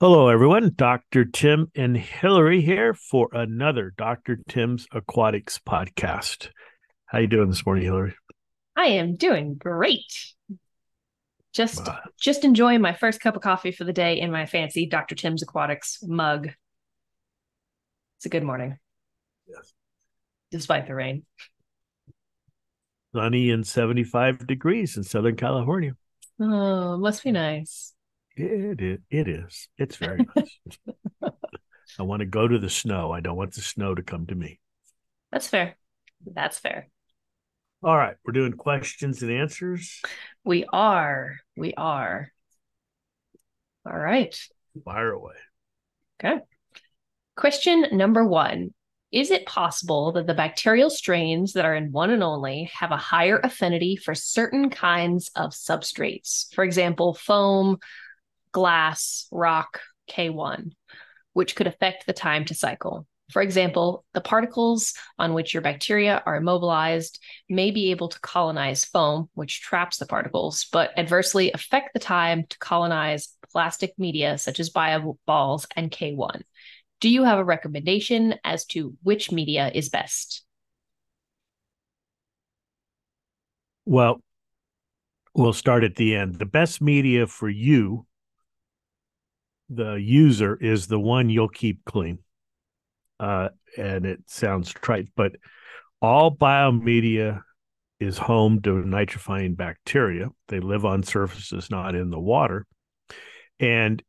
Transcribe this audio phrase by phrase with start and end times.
[0.00, 0.74] Hello, everyone.
[0.76, 1.24] Dr.
[1.24, 4.38] Tim and Hillary here for another Dr.
[4.48, 6.50] Tim's Aquatics podcast.
[7.06, 8.14] How are you doing this morning, Hillary?
[8.76, 10.04] I am doing great.
[11.52, 11.98] Just wow.
[12.16, 15.16] just enjoying my first cup of coffee for the day in my fancy Dr.
[15.16, 16.46] Tim's Aquatics mug.
[18.18, 18.78] It's a good morning.
[19.48, 19.72] Yes.
[20.52, 21.24] Despite the rain.
[23.12, 25.96] Sunny and 75 degrees in Southern California.
[26.40, 27.94] Oh, must be nice.
[28.38, 28.98] It is.
[29.10, 29.68] It is.
[29.78, 30.58] It's very nice.
[31.98, 33.10] I want to go to the snow.
[33.10, 34.60] I don't want the snow to come to me.
[35.32, 35.76] That's fair.
[36.24, 36.88] That's fair.
[37.82, 38.14] All right.
[38.24, 40.00] We're doing questions and answers.
[40.44, 41.38] We are.
[41.56, 42.32] We are.
[43.84, 44.38] All right.
[44.84, 45.34] Fire away.
[46.22, 46.40] Okay.
[47.36, 48.72] Question number one
[49.10, 52.96] Is it possible that the bacterial strains that are in one and only have a
[52.96, 56.54] higher affinity for certain kinds of substrates?
[56.54, 57.78] For example, foam,
[58.52, 59.80] glass, rock,
[60.10, 60.72] K1,
[61.32, 63.06] which could affect the time to cycle.
[63.30, 68.86] For example, the particles on which your bacteria are immobilized may be able to colonize
[68.86, 74.60] foam, which traps the particles, but adversely affect the time to colonize plastic media such
[74.60, 76.42] as bio balls and K1.
[77.00, 80.42] Do you have a recommendation as to which media is best?
[83.84, 84.20] Well,
[85.34, 86.38] we'll start at the end.
[86.38, 88.06] The best media for you
[89.68, 92.18] the user is the one you'll keep clean.
[93.20, 95.32] Uh, and it sounds trite, but
[96.00, 97.42] all biomedia
[98.00, 100.28] is home to nitrifying bacteria.
[100.48, 102.66] They live on surfaces, not in the water.
[103.58, 104.02] And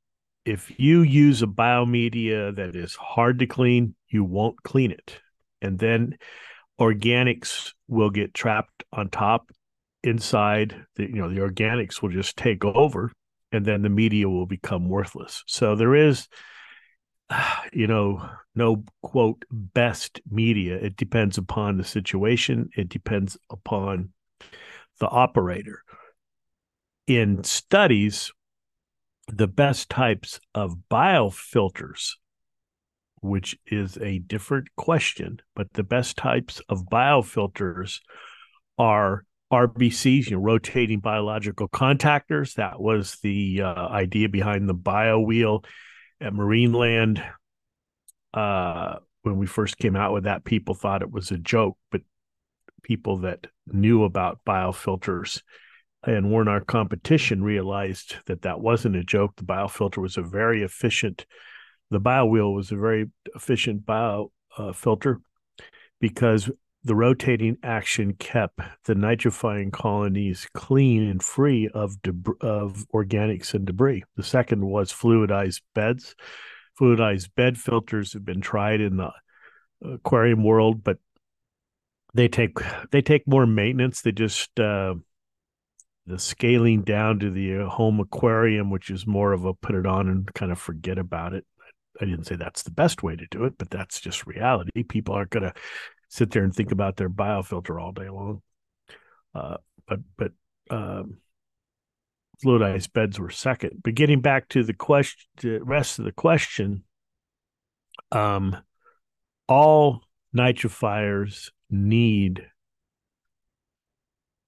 [0.45, 5.19] if you use a biomedia that is hard to clean, you won't clean it.
[5.61, 6.17] And then
[6.79, 9.51] organics will get trapped on top
[10.03, 13.11] inside the you know the organics will just take over
[13.51, 15.43] and then the media will become worthless.
[15.47, 16.27] So there is,
[17.73, 20.75] you know, no quote best media.
[20.75, 24.09] It depends upon the situation, it depends upon
[24.99, 25.83] the operator.
[27.07, 28.31] In studies,
[29.27, 32.13] the best types of biofilters,
[33.21, 37.99] which is a different question, but the best types of biofilters
[38.77, 42.55] are RBCs, you know, rotating biological contactors.
[42.55, 45.63] That was the uh, idea behind the bio wheel
[46.21, 47.23] at Marineland.
[48.33, 52.01] Uh, when we first came out with that, people thought it was a joke, but
[52.83, 55.41] people that knew about biofilters
[56.03, 59.35] and weren't our competition realized that that wasn't a joke.
[59.35, 61.25] The biofilter was a very efficient,
[61.89, 65.19] the bio wheel was a very efficient bio uh, filter
[65.99, 66.49] because
[66.83, 73.65] the rotating action kept the nitrifying colonies clean and free of deb- of organics and
[73.65, 74.03] debris.
[74.15, 76.15] The second was fluidized beds.
[76.79, 79.11] Fluidized bed filters have been tried in the
[79.83, 80.97] aquarium world, but
[82.13, 82.57] they take
[82.91, 84.01] they take more maintenance.
[84.01, 84.95] They just uh,
[86.05, 90.07] the scaling down to the home aquarium, which is more of a put it on
[90.07, 91.45] and kind of forget about it.
[92.01, 94.83] I didn't say that's the best way to do it, but that's just reality.
[94.83, 95.53] People aren't going to
[96.09, 98.41] sit there and think about their biofilter all day long.
[99.33, 100.31] Uh, but but
[100.69, 101.17] um,
[102.43, 103.81] fluidized beds were second.
[103.83, 106.83] But getting back to the question, the rest of the question,
[108.11, 108.57] um,
[109.47, 110.01] all
[110.35, 112.45] nitrifiers need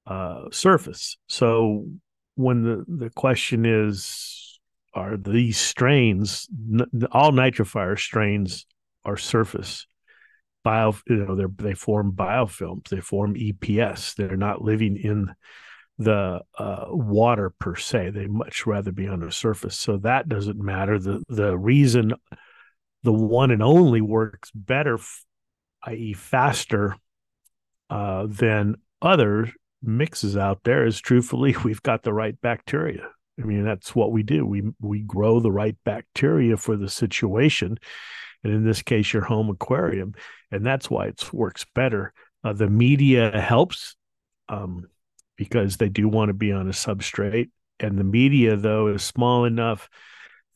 [0.05, 1.17] uh, surface.
[1.27, 1.85] So
[2.35, 4.59] when the the question is,
[4.94, 6.47] are these strains
[7.11, 8.66] all nitrifier strains
[9.05, 9.85] are surface?
[10.63, 15.33] Bio you know they they form biofilms they form eps they're not living in
[16.03, 18.11] the uh, water per se.
[18.11, 19.77] They much rather be on the surface.
[19.77, 21.00] So that doesn't matter.
[21.00, 22.13] The the reason
[23.03, 25.00] the one and only works better
[25.83, 26.95] i.e faster
[27.89, 29.51] uh, than other
[29.81, 33.09] mixes out there is truthfully we've got the right bacteria.
[33.39, 34.45] I mean that's what we do.
[34.45, 37.77] We we grow the right bacteria for the situation
[38.43, 40.13] and in this case your home aquarium
[40.51, 42.13] and that's why it works better.
[42.43, 43.95] Uh, the media helps
[44.49, 44.88] um,
[45.38, 47.49] because they do want to be on a substrate
[47.79, 49.89] and the media though is small enough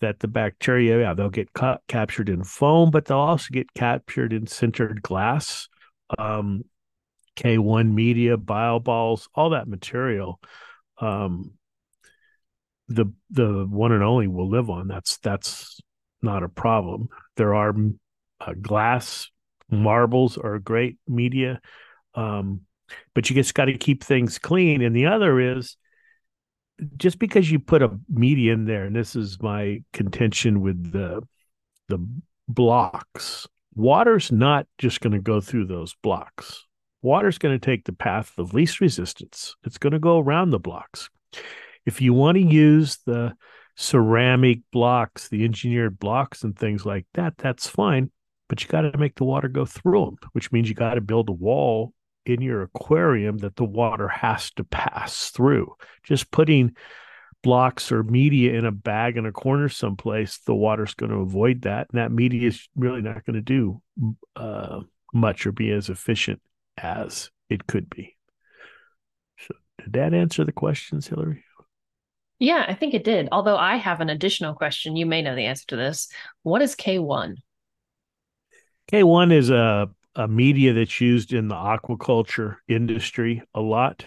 [0.02, 4.34] that the bacteria yeah they'll get ca- captured in foam but they'll also get captured
[4.34, 5.70] in sintered glass
[6.18, 6.64] um,
[7.38, 10.40] k1 media bio balls all that material
[11.00, 11.52] um,
[12.88, 14.88] the the one and only will live on.
[14.88, 15.80] That's that's
[16.26, 17.08] not a problem.
[17.38, 17.74] There are
[18.42, 19.30] uh, glass
[19.70, 21.62] marbles are great media,
[22.14, 22.62] um,
[23.14, 24.82] but you just got to keep things clean.
[24.82, 25.78] And the other is
[26.98, 31.22] just because you put a media in there, and this is my contention with the
[31.88, 32.06] the
[32.48, 36.66] blocks, water's not just going to go through those blocks.
[37.02, 39.56] Water's going to take the path of least resistance.
[39.64, 41.10] It's going to go around the blocks.
[41.86, 43.36] If you want to use the
[43.76, 48.12] ceramic blocks, the engineered blocks, and things like that, that's fine.
[48.48, 51.02] But you got to make the water go through them, which means you got to
[51.02, 51.94] build a wall
[52.26, 55.74] in your aquarium that the water has to pass through.
[56.04, 56.76] Just putting
[57.44, 61.62] blocks or media in a bag in a corner someplace, the water's going to avoid
[61.64, 61.88] that.
[61.92, 63.82] And that media is really not going to do
[64.36, 64.82] uh,
[65.14, 66.42] much or be as efficient
[66.78, 68.16] as it could be.
[69.38, 71.44] So, did that answer the questions, Hillary?
[72.40, 73.30] Yeah, I think it did.
[73.32, 74.96] Although I have an additional question.
[74.96, 76.10] You may know the answer to this.
[76.44, 77.36] What is K1?
[78.92, 84.06] K1 is a a media that's used in the aquaculture industry a lot.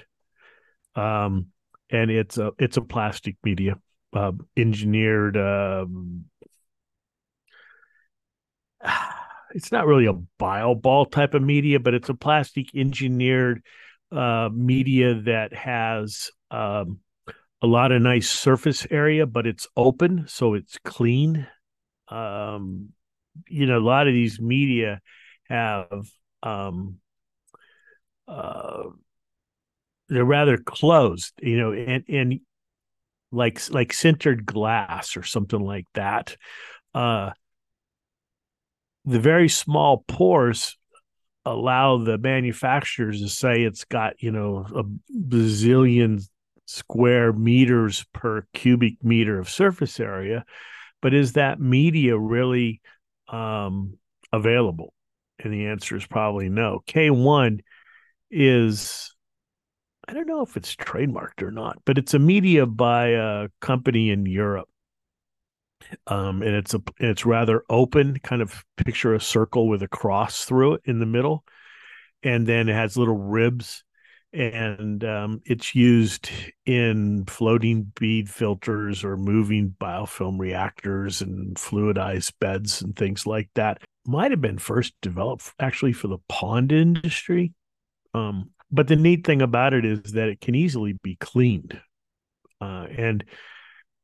[0.94, 1.48] Um,
[1.90, 3.76] and it's a it's a plastic media,
[4.12, 5.36] uh, engineered.
[5.36, 6.24] Um,
[9.54, 13.62] it's not really a bio ball type of media, but it's a plastic engineered
[14.12, 17.00] uh, media that has um,
[17.60, 21.46] a lot of nice surface area, but it's open, so it's clean.
[22.08, 22.90] Um,
[23.48, 25.00] you know, a lot of these media
[25.48, 26.06] have
[26.42, 26.98] um
[28.28, 28.82] uh
[30.08, 32.40] they're rather closed you know and and
[33.32, 36.36] like like sintered glass or something like that
[36.94, 37.30] uh
[39.04, 40.76] the very small pores
[41.44, 44.84] allow the manufacturers to say it's got you know a
[45.28, 46.22] bazillion
[46.68, 50.44] square meters per cubic meter of surface area
[51.00, 52.80] but is that media really
[53.28, 53.94] um
[54.32, 54.92] available
[55.38, 56.82] and the answer is probably no.
[56.86, 57.60] K1
[58.30, 59.14] is
[60.06, 64.10] I don't know if it's trademarked or not, but it's a media by a company
[64.10, 64.68] in Europe.
[66.06, 70.44] Um, and it's a it's rather open, kind of picture a circle with a cross
[70.44, 71.44] through it in the middle,
[72.22, 73.84] and then it has little ribs,
[74.32, 76.30] and um, it's used
[76.66, 83.80] in floating bead filters or moving biofilm reactors and fluidized beds and things like that
[84.06, 87.52] might have been first developed actually for the pond industry.
[88.14, 91.80] Um, but the neat thing about it is that it can easily be cleaned.
[92.60, 93.24] Uh, and,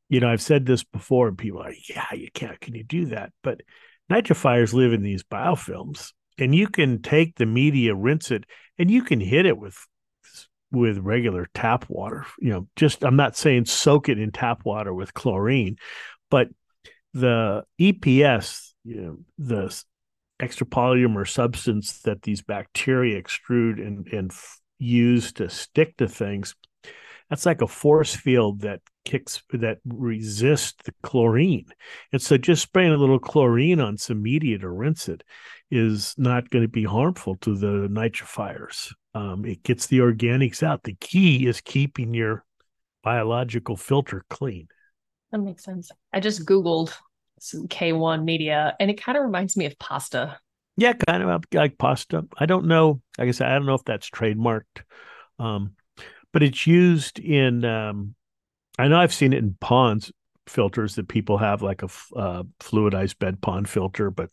[0.08, 2.60] you know, I've said this before, and people are yeah, you can't.
[2.60, 3.32] Can you do that?
[3.42, 3.60] But
[4.10, 8.44] nitrifiers live in these biofilms, and you can take the media, rinse it,
[8.78, 9.76] and you can hit it with
[10.74, 12.26] with regular tap water.
[12.38, 15.76] You know, just I'm not saying soak it in tap water with chlorine,
[16.30, 16.48] but
[17.12, 19.84] the EPS, you know, the
[21.24, 26.54] substance that these bacteria extrude and, and f- use to stick to things
[27.30, 31.66] that's like a force field that kicks that resists the chlorine
[32.12, 35.22] and so just spraying a little chlorine on some media to rinse it
[35.70, 40.82] is not going to be harmful to the nitrifiers um, it gets the organics out
[40.82, 42.44] the key is keeping your
[43.02, 44.66] biological filter clean
[45.30, 46.92] that makes sense i just googled
[47.44, 50.38] some K1 media, and it kind of reminds me of pasta.
[50.76, 52.26] Yeah, kind of like pasta.
[52.36, 53.00] I don't know.
[53.18, 54.82] Like I said, I don't know if that's trademarked,
[55.38, 55.74] um,
[56.32, 57.64] but it's used in.
[57.64, 58.14] Um,
[58.78, 60.10] I know I've seen it in ponds
[60.46, 64.30] filters that people have, like a uh, fluidized bed pond filter, but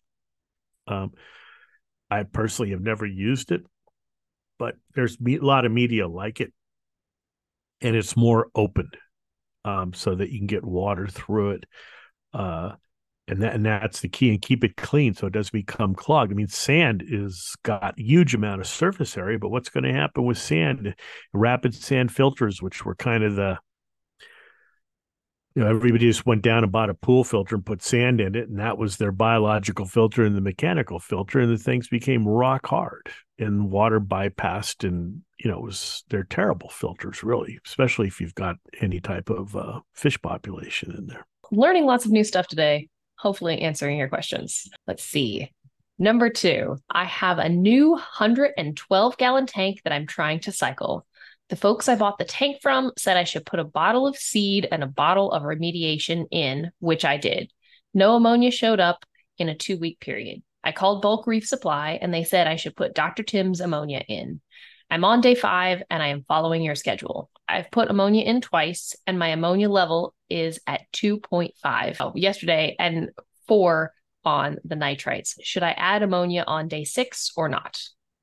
[0.88, 1.12] um,
[2.10, 3.64] I personally have never used it.
[4.62, 6.54] But there's a lot of media like it,
[7.82, 8.92] and it's more open,
[9.66, 11.66] um, so that you can get water through it.
[12.32, 12.74] Uh,
[13.28, 16.32] and that and that's the key and keep it clean so it doesn't become clogged
[16.32, 20.26] i mean sand is got huge amount of surface area but what's going to happen
[20.26, 20.96] with sand
[21.32, 23.58] rapid sand filters which were kind of the
[25.56, 28.36] you know everybody just went down and bought a pool filter and put sand in
[28.36, 32.28] it and that was their biological filter and the mechanical filter and the things became
[32.28, 38.08] rock hard and water bypassed and you know it was they're terrible filters really especially
[38.08, 42.24] if you've got any type of uh, fish population in there learning lots of new
[42.24, 42.88] stuff today
[43.22, 44.68] hopefully answering your questions.
[44.88, 45.52] Let's see.
[46.00, 51.06] Number two, I have a new 112 gallon tank that I'm trying to cycle.
[51.52, 54.70] The folks I bought the tank from said I should put a bottle of seed
[54.72, 57.52] and a bottle of remediation in, which I did.
[57.94, 59.04] No ammonia showed up
[59.38, 60.44] in a two week period.
[60.64, 63.24] I called Bulk Reef Supply and they said I should put Dr.
[63.24, 64.40] Tim's ammonia in.
[64.90, 67.30] I'm on day five and I am following your schedule.
[67.50, 73.10] I've put ammonia in twice and my ammonia level is at 2.5 oh, yesterday and
[73.50, 73.92] four
[74.24, 75.36] on the nitrites.
[75.44, 77.78] Should I add ammonia on day six or not?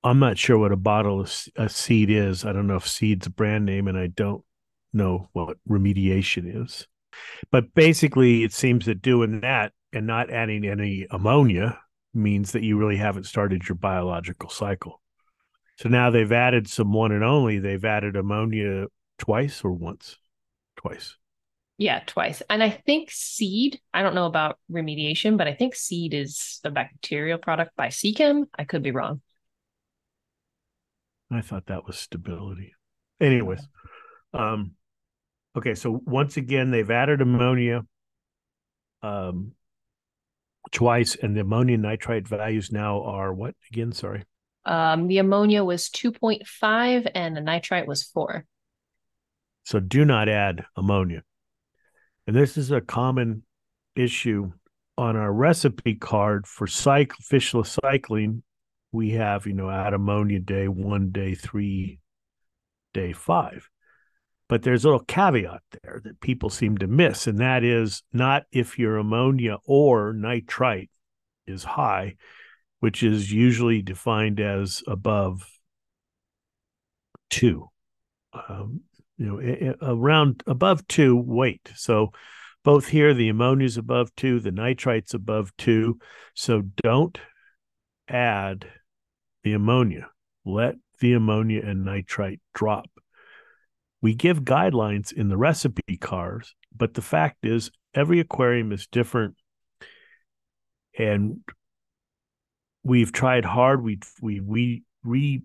[0.04, 2.44] I'm not sure what a bottle of a seed is.
[2.44, 4.44] I don't know if seed's a brand name and I don't
[4.92, 6.86] know what remediation is.
[7.50, 11.80] But basically, it seems that doing that and not adding any ammonia
[12.14, 15.00] means that you really haven't started your biological cycle.
[15.78, 17.58] So now they've added some one and only.
[17.58, 18.86] They've added ammonia
[19.18, 20.16] twice or once?
[20.76, 21.16] Twice.
[21.76, 22.42] Yeah, twice.
[22.50, 26.70] And I think seed, I don't know about remediation, but I think seed is a
[26.70, 28.46] bacterial product by Seachem.
[28.56, 29.20] I could be wrong.
[31.30, 32.74] I thought that was stability.
[33.20, 33.66] Anyways,
[34.32, 34.72] um,
[35.56, 37.82] okay, so once again, they've added ammonia
[39.02, 39.52] um,
[40.70, 43.92] twice, and the ammonium nitrite values now are what again?
[43.92, 44.24] Sorry.
[44.64, 48.44] Um, the ammonia was 2.5 and the nitrite was 4.
[49.64, 51.22] So do not add ammonia.
[52.26, 53.44] And this is a common
[53.96, 54.52] issue
[54.98, 58.42] on our recipe card for cycle fishless cycling.
[58.92, 61.98] We have, you know, add ammonia day one, day three,
[62.94, 63.68] day five.
[64.48, 68.44] But there's a little caveat there that people seem to miss, and that is not
[68.50, 70.90] if your ammonia or nitrite
[71.46, 72.16] is high,
[72.80, 75.46] which is usually defined as above
[77.28, 77.68] two.
[78.32, 78.80] Um,
[79.18, 81.70] you know, around above two weight.
[81.74, 82.12] So
[82.64, 85.98] both here, the ammonia is above two, the nitrite's above two.
[86.34, 87.18] So don't
[88.08, 88.66] add
[89.42, 90.10] the ammonia.
[90.44, 92.90] Let the ammonia and nitrite drop.
[94.00, 99.34] We give guidelines in the recipe cards, but the fact is, every aquarium is different.
[100.96, 101.40] And
[102.82, 103.82] we've tried hard.
[103.82, 105.42] We we we re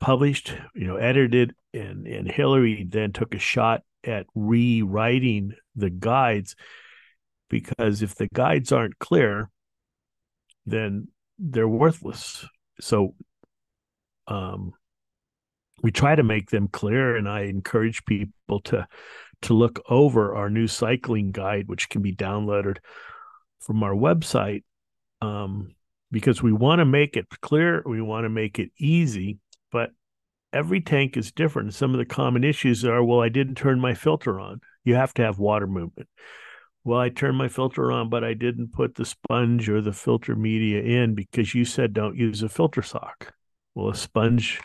[0.00, 6.56] published, you know, edited, and and Hillary then took a shot at rewriting the guides
[7.48, 9.50] because if the guides aren't clear,
[10.66, 11.08] then
[11.38, 12.46] they're worthless.
[12.82, 13.14] So
[14.26, 14.72] um
[15.82, 18.86] we try to make them clear and I encourage people to
[19.42, 22.78] to look over our new cycling guide which can be downloaded
[23.60, 24.62] from our website
[25.20, 25.74] um
[26.12, 29.38] because we want to make it clear, we want to make it easy,
[29.72, 29.90] but
[30.52, 31.72] every tank is different.
[31.72, 34.60] Some of the common issues are well, I didn't turn my filter on.
[34.84, 36.08] You have to have water movement.
[36.84, 40.34] Well, I turned my filter on, but I didn't put the sponge or the filter
[40.34, 43.32] media in because you said don't use a filter sock.
[43.74, 44.60] Well, a sponge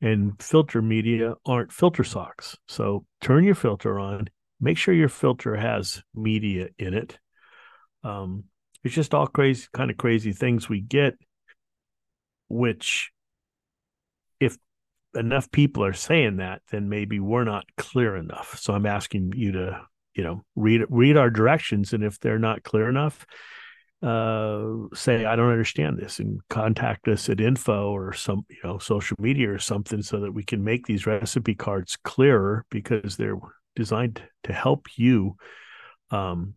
[0.00, 2.56] and filter media aren't filter socks.
[2.66, 4.28] So turn your filter on,
[4.60, 7.18] make sure your filter has media in it.
[8.02, 8.44] Um,
[8.84, 11.14] it's just all crazy kind of crazy things we get
[12.48, 13.12] which
[14.40, 14.56] if
[15.14, 19.52] enough people are saying that then maybe we're not clear enough so i'm asking you
[19.52, 19.80] to
[20.14, 23.26] you know read read our directions and if they're not clear enough
[24.02, 24.64] uh
[24.94, 29.16] say i don't understand this and contact us at info or some you know social
[29.20, 33.38] media or something so that we can make these recipe cards clearer because they're
[33.76, 35.36] designed to help you
[36.10, 36.54] um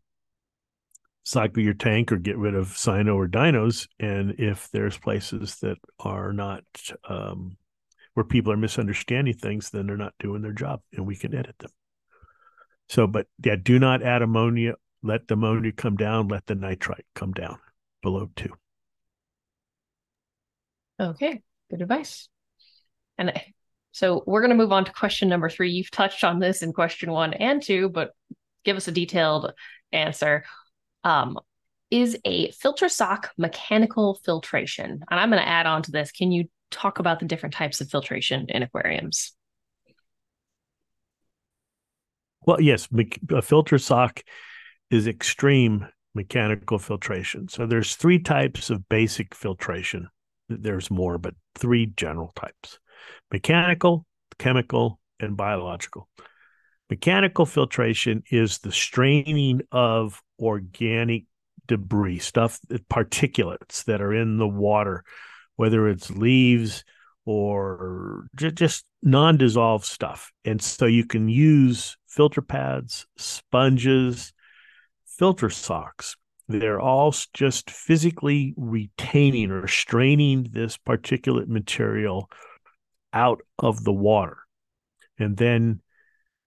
[1.23, 3.87] cycle your tank or get rid of cyano or dinos.
[3.99, 6.63] And if there's places that are not
[7.07, 7.57] um,
[8.13, 11.57] where people are misunderstanding things, then they're not doing their job and we can edit
[11.59, 11.71] them.
[12.89, 14.75] So, but yeah, do not add ammonia.
[15.01, 16.27] Let the ammonia come down.
[16.27, 17.57] Let the nitrite come down
[18.01, 18.53] below two.
[20.99, 22.29] Okay, good advice.
[23.17, 23.33] And
[23.91, 25.71] so we're going to move on to question number three.
[25.71, 28.11] You've touched on this in question one and two, but
[28.63, 29.53] give us a detailed
[29.91, 30.45] answer
[31.03, 31.37] um,
[31.91, 35.03] is a filter sock mechanical filtration.
[35.09, 36.11] And I'm going to add on to this.
[36.11, 39.33] Can you talk about the different types of filtration in aquariums?
[42.45, 42.87] Well, yes,
[43.31, 44.21] a filter sock
[44.89, 47.47] is extreme mechanical filtration.
[47.47, 50.09] So there's three types of basic filtration.
[50.49, 52.79] There's more, but three general types
[53.31, 54.05] mechanical,
[54.37, 56.07] chemical, and biological.
[56.89, 61.25] Mechanical filtration is the straining of organic
[61.67, 65.03] debris, stuff, uh, particulates that are in the water,
[65.55, 66.83] whether it's leaves
[67.25, 70.31] or just non dissolved stuff.
[70.45, 74.33] And so you can use filter pads, sponges,
[75.05, 76.15] filter socks.
[76.47, 82.29] They're all just physically retaining or straining this particulate material
[83.13, 84.37] out of the water.
[85.17, 85.81] And then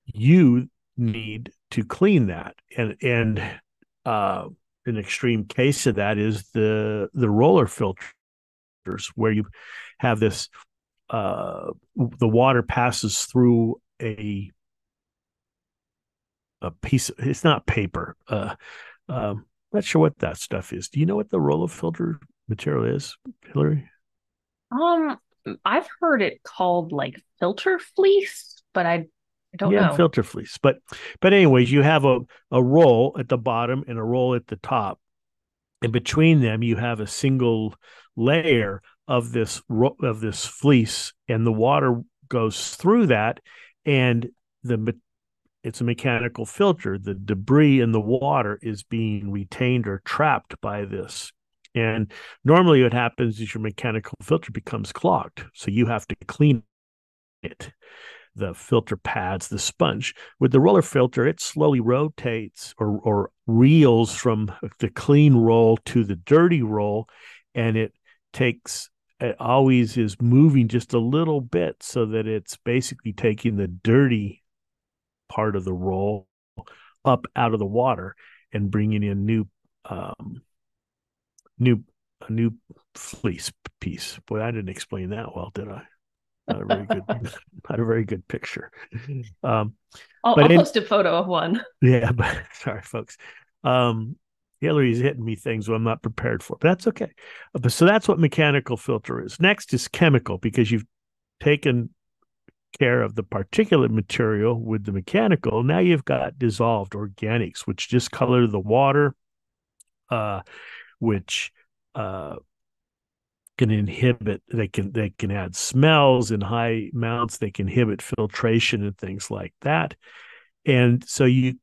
[0.05, 2.55] you need to clean that.
[2.77, 3.43] And and
[4.05, 4.49] uh,
[4.85, 8.05] an extreme case of that is the the roller filters
[9.15, 9.47] where you
[9.99, 10.49] have this
[11.11, 14.51] uh, the water passes through a
[16.63, 18.55] a piece of, it's not paper uh
[19.09, 22.19] um not sure what that stuff is do you know what the roll of filter
[22.49, 23.17] material is
[23.53, 23.89] hillary
[24.71, 25.19] um
[25.65, 29.07] i've heard it called like filter fleece but i
[29.57, 29.95] don't yeah, know.
[29.95, 30.59] filter fleece.
[30.61, 30.79] But
[31.21, 32.21] but anyways, you have a,
[32.51, 35.01] a roll at the bottom and a roll at the top.
[35.83, 37.75] And between them you have a single
[38.17, 39.63] layer of this
[40.03, 43.41] of this fleece and the water goes through that
[43.85, 44.29] and
[44.63, 44.97] the
[45.67, 46.97] it's a mechanical filter.
[46.97, 51.33] The debris in the water is being retained or trapped by this.
[51.75, 52.13] And
[52.45, 55.45] normally what happens is your mechanical filter becomes clogged.
[55.55, 56.63] So you have to clean
[57.43, 57.73] it
[58.37, 60.15] the filter pads, the sponge.
[60.39, 66.05] With the roller filter, it slowly rotates or, or reels from the clean roll to
[66.05, 67.09] the dirty roll,
[67.55, 67.93] and it
[68.33, 73.67] takes it always is moving just a little bit so that it's basically taking the
[73.67, 74.45] dirty
[75.29, 76.29] part of the roll
[77.05, 78.15] up out of the water
[78.53, 79.47] and bringing in new
[79.85, 80.43] um,
[81.59, 81.85] new
[82.27, 82.53] a new
[82.95, 84.19] fleece piece.
[84.27, 85.83] Boy, I didn't explain that well, did I?
[86.49, 87.03] not a very good
[87.71, 88.71] not a very good picture.
[89.43, 89.75] Um
[90.25, 91.63] i'll, I'll in, post a photo of one.
[91.83, 93.17] Yeah but sorry folks.
[93.65, 94.17] Um
[94.61, 97.13] hillary's hitting me things i'm not prepared for but that's okay.
[97.53, 99.41] But so that's what mechanical filter is.
[99.41, 100.87] Next is chemical because you've
[101.41, 101.91] taken
[102.79, 108.47] care of the particulate material with the mechanical now you've got dissolved organics which discolor
[108.47, 109.15] the water
[110.11, 110.41] uh
[110.99, 111.53] which
[111.95, 112.37] uh
[113.59, 118.85] can inhibit they can they can add smells in high amounts they can inhibit filtration
[118.85, 119.95] and things like that.
[120.67, 121.55] And so you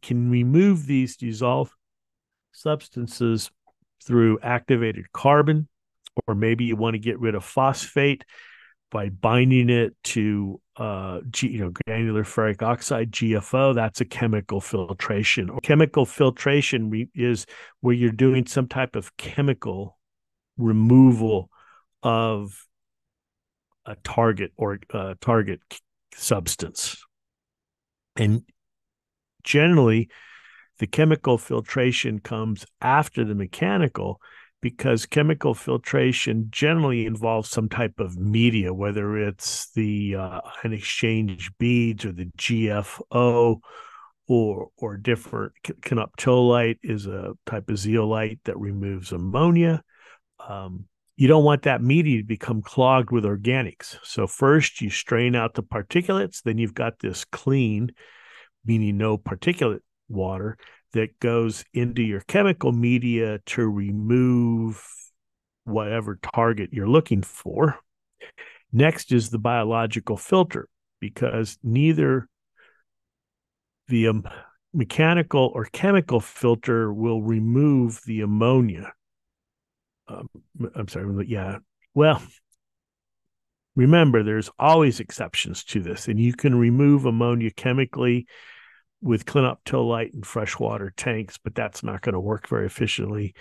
[0.00, 1.72] can remove these dissolved
[2.52, 3.50] substances
[4.04, 5.68] through activated carbon
[6.26, 8.24] or maybe you want to get rid of phosphate
[8.92, 13.74] by binding it to uh, G, you know granular ferric oxide GFO.
[13.74, 15.50] That's a chemical filtration.
[15.62, 17.46] Chemical filtration re- is
[17.80, 19.98] where you're doing some type of chemical
[20.58, 21.50] removal
[22.02, 22.66] of
[23.86, 25.60] a target or uh, target
[26.14, 27.02] substance.
[28.16, 28.42] And
[29.42, 30.10] generally,
[30.78, 34.20] the chemical filtration comes after the mechanical
[34.62, 41.50] because chemical filtration generally involves some type of media, whether it's the uh, ion exchange
[41.58, 43.58] beads or the GFO
[44.28, 49.82] or or different clinoptilolite is a type of zeolite that removes ammonia
[50.48, 53.96] um, you don't want that media to become clogged with organics.
[54.02, 57.92] So first you strain out the particulates, then you've got this clean,
[58.64, 60.56] meaning no particulate water
[60.92, 64.84] that goes into your chemical media to remove
[65.64, 67.78] whatever target you're looking for.
[68.72, 70.68] Next is the biological filter
[71.00, 72.28] because neither
[73.88, 74.24] the um,
[74.72, 78.92] mechanical or chemical filter will remove the ammonia
[80.08, 80.28] um,
[80.74, 81.58] I'm sorry, yeah.
[81.94, 82.22] Well,
[83.74, 88.26] remember, there's always exceptions to this, and you can remove ammonia chemically
[89.02, 93.34] with clinoptolite and freshwater tanks, but that's not going to work very efficiently.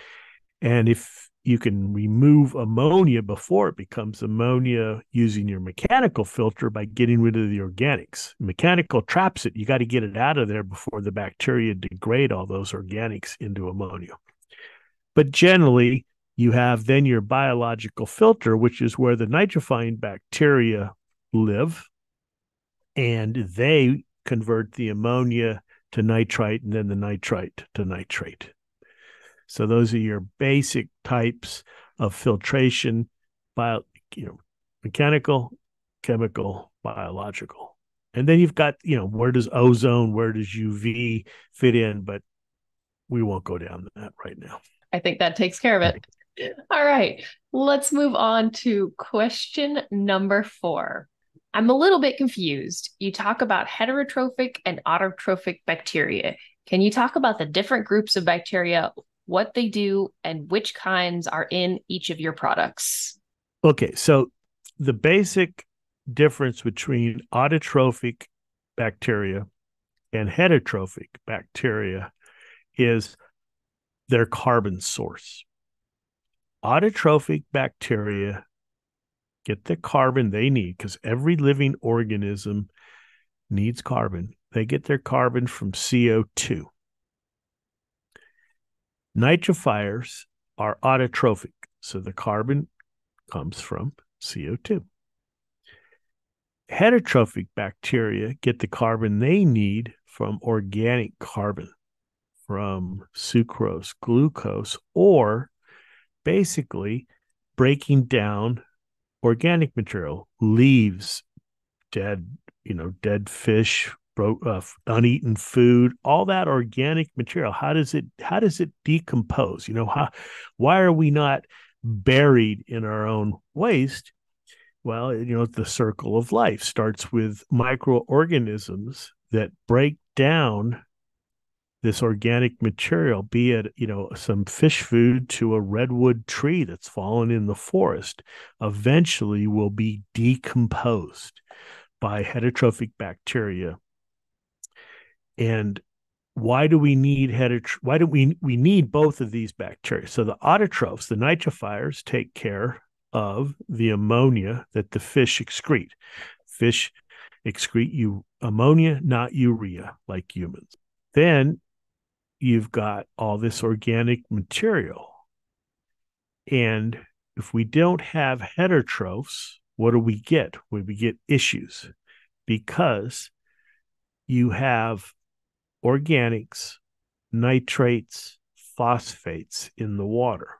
[0.62, 6.86] And if you can remove ammonia before it becomes ammonia using your mechanical filter by
[6.86, 8.34] getting rid of the organics.
[8.39, 12.32] Mechanical traps it, you got to get it out of there before the bacteria degrade
[12.32, 14.13] all those organics into ammonia.
[15.15, 20.93] But generally, you have then your biological filter, which is where the nitrifying bacteria
[21.34, 21.88] live,
[22.95, 28.52] and they convert the ammonia to nitrite and then the nitrite to nitrate.
[29.48, 31.64] So those are your basic types
[32.00, 33.10] of filtration,
[33.56, 33.82] bio,
[34.16, 34.40] you know,
[34.84, 35.52] mechanical,
[36.04, 37.78] chemical, biological.
[38.14, 42.02] And then you've got, you know, where does ozone, where does UV fit in?
[42.02, 42.22] But
[43.10, 44.62] we won't go down that right now.
[44.94, 46.56] I think that takes care of it.
[46.70, 51.08] All right, let's move on to question number four.
[51.54, 52.92] I'm a little bit confused.
[53.00, 56.36] You talk about heterotrophic and autotrophic bacteria.
[56.66, 58.94] Can you talk about the different groups of bacteria,
[59.26, 63.20] what they do, and which kinds are in each of your products?
[63.64, 64.32] Okay, so
[64.80, 65.66] the basic
[66.12, 68.26] difference between autotrophic
[68.78, 69.46] bacteria
[70.14, 72.12] and heterotrophic bacteria
[72.78, 73.16] is
[74.08, 75.46] their carbon source
[76.64, 78.46] autotrophic bacteria
[79.45, 82.69] get the carbon they need because every living organism
[83.49, 84.34] needs carbon.
[84.54, 86.65] They get their carbon from CO2.
[89.17, 90.25] Nitrifiers
[90.58, 92.67] are autotrophic, so the carbon
[93.32, 94.84] comes from CO2.
[96.69, 101.69] Heterotrophic bacteria get the carbon they need from organic carbon,
[102.47, 105.49] from sucrose, glucose, or
[106.23, 107.08] basically
[107.58, 108.63] breaking down
[109.24, 111.24] organic material, leaves,
[111.92, 112.26] dead
[112.64, 117.52] you know, dead fish, bro- uh, uneaten food, all that organic material.
[117.52, 119.68] How does it how does it decompose?
[119.68, 120.10] You know, how
[120.58, 121.46] why are we not
[121.84, 124.12] buried in our own waste?
[124.84, 130.84] Well, you know, the circle of life starts with microorganisms that break down
[131.84, 136.88] this organic material, be it, you know, some fish food to a redwood tree that's
[136.88, 138.22] fallen in the forest,
[138.62, 141.41] eventually will be decomposed
[142.00, 143.78] by heterotrophic bacteria.
[145.38, 145.80] And
[146.36, 147.80] why do we need heterotroph?
[147.82, 150.08] Why do we we need both of these bacteria?
[150.08, 155.91] So the autotrophs, the nitrifiers, take care of the ammonia that the fish excrete.
[156.48, 156.91] Fish
[157.46, 160.76] excrete you ammonia, not urea, like humans.
[161.13, 161.60] Then
[162.41, 165.08] you've got all this organic material.
[166.49, 166.97] And
[167.38, 170.56] if we don't have heterotrophs, what do we get?
[170.69, 171.89] We get issues
[172.45, 173.30] because
[174.27, 175.12] you have
[175.86, 176.75] organics,
[177.32, 180.60] nitrates, phosphates in the water.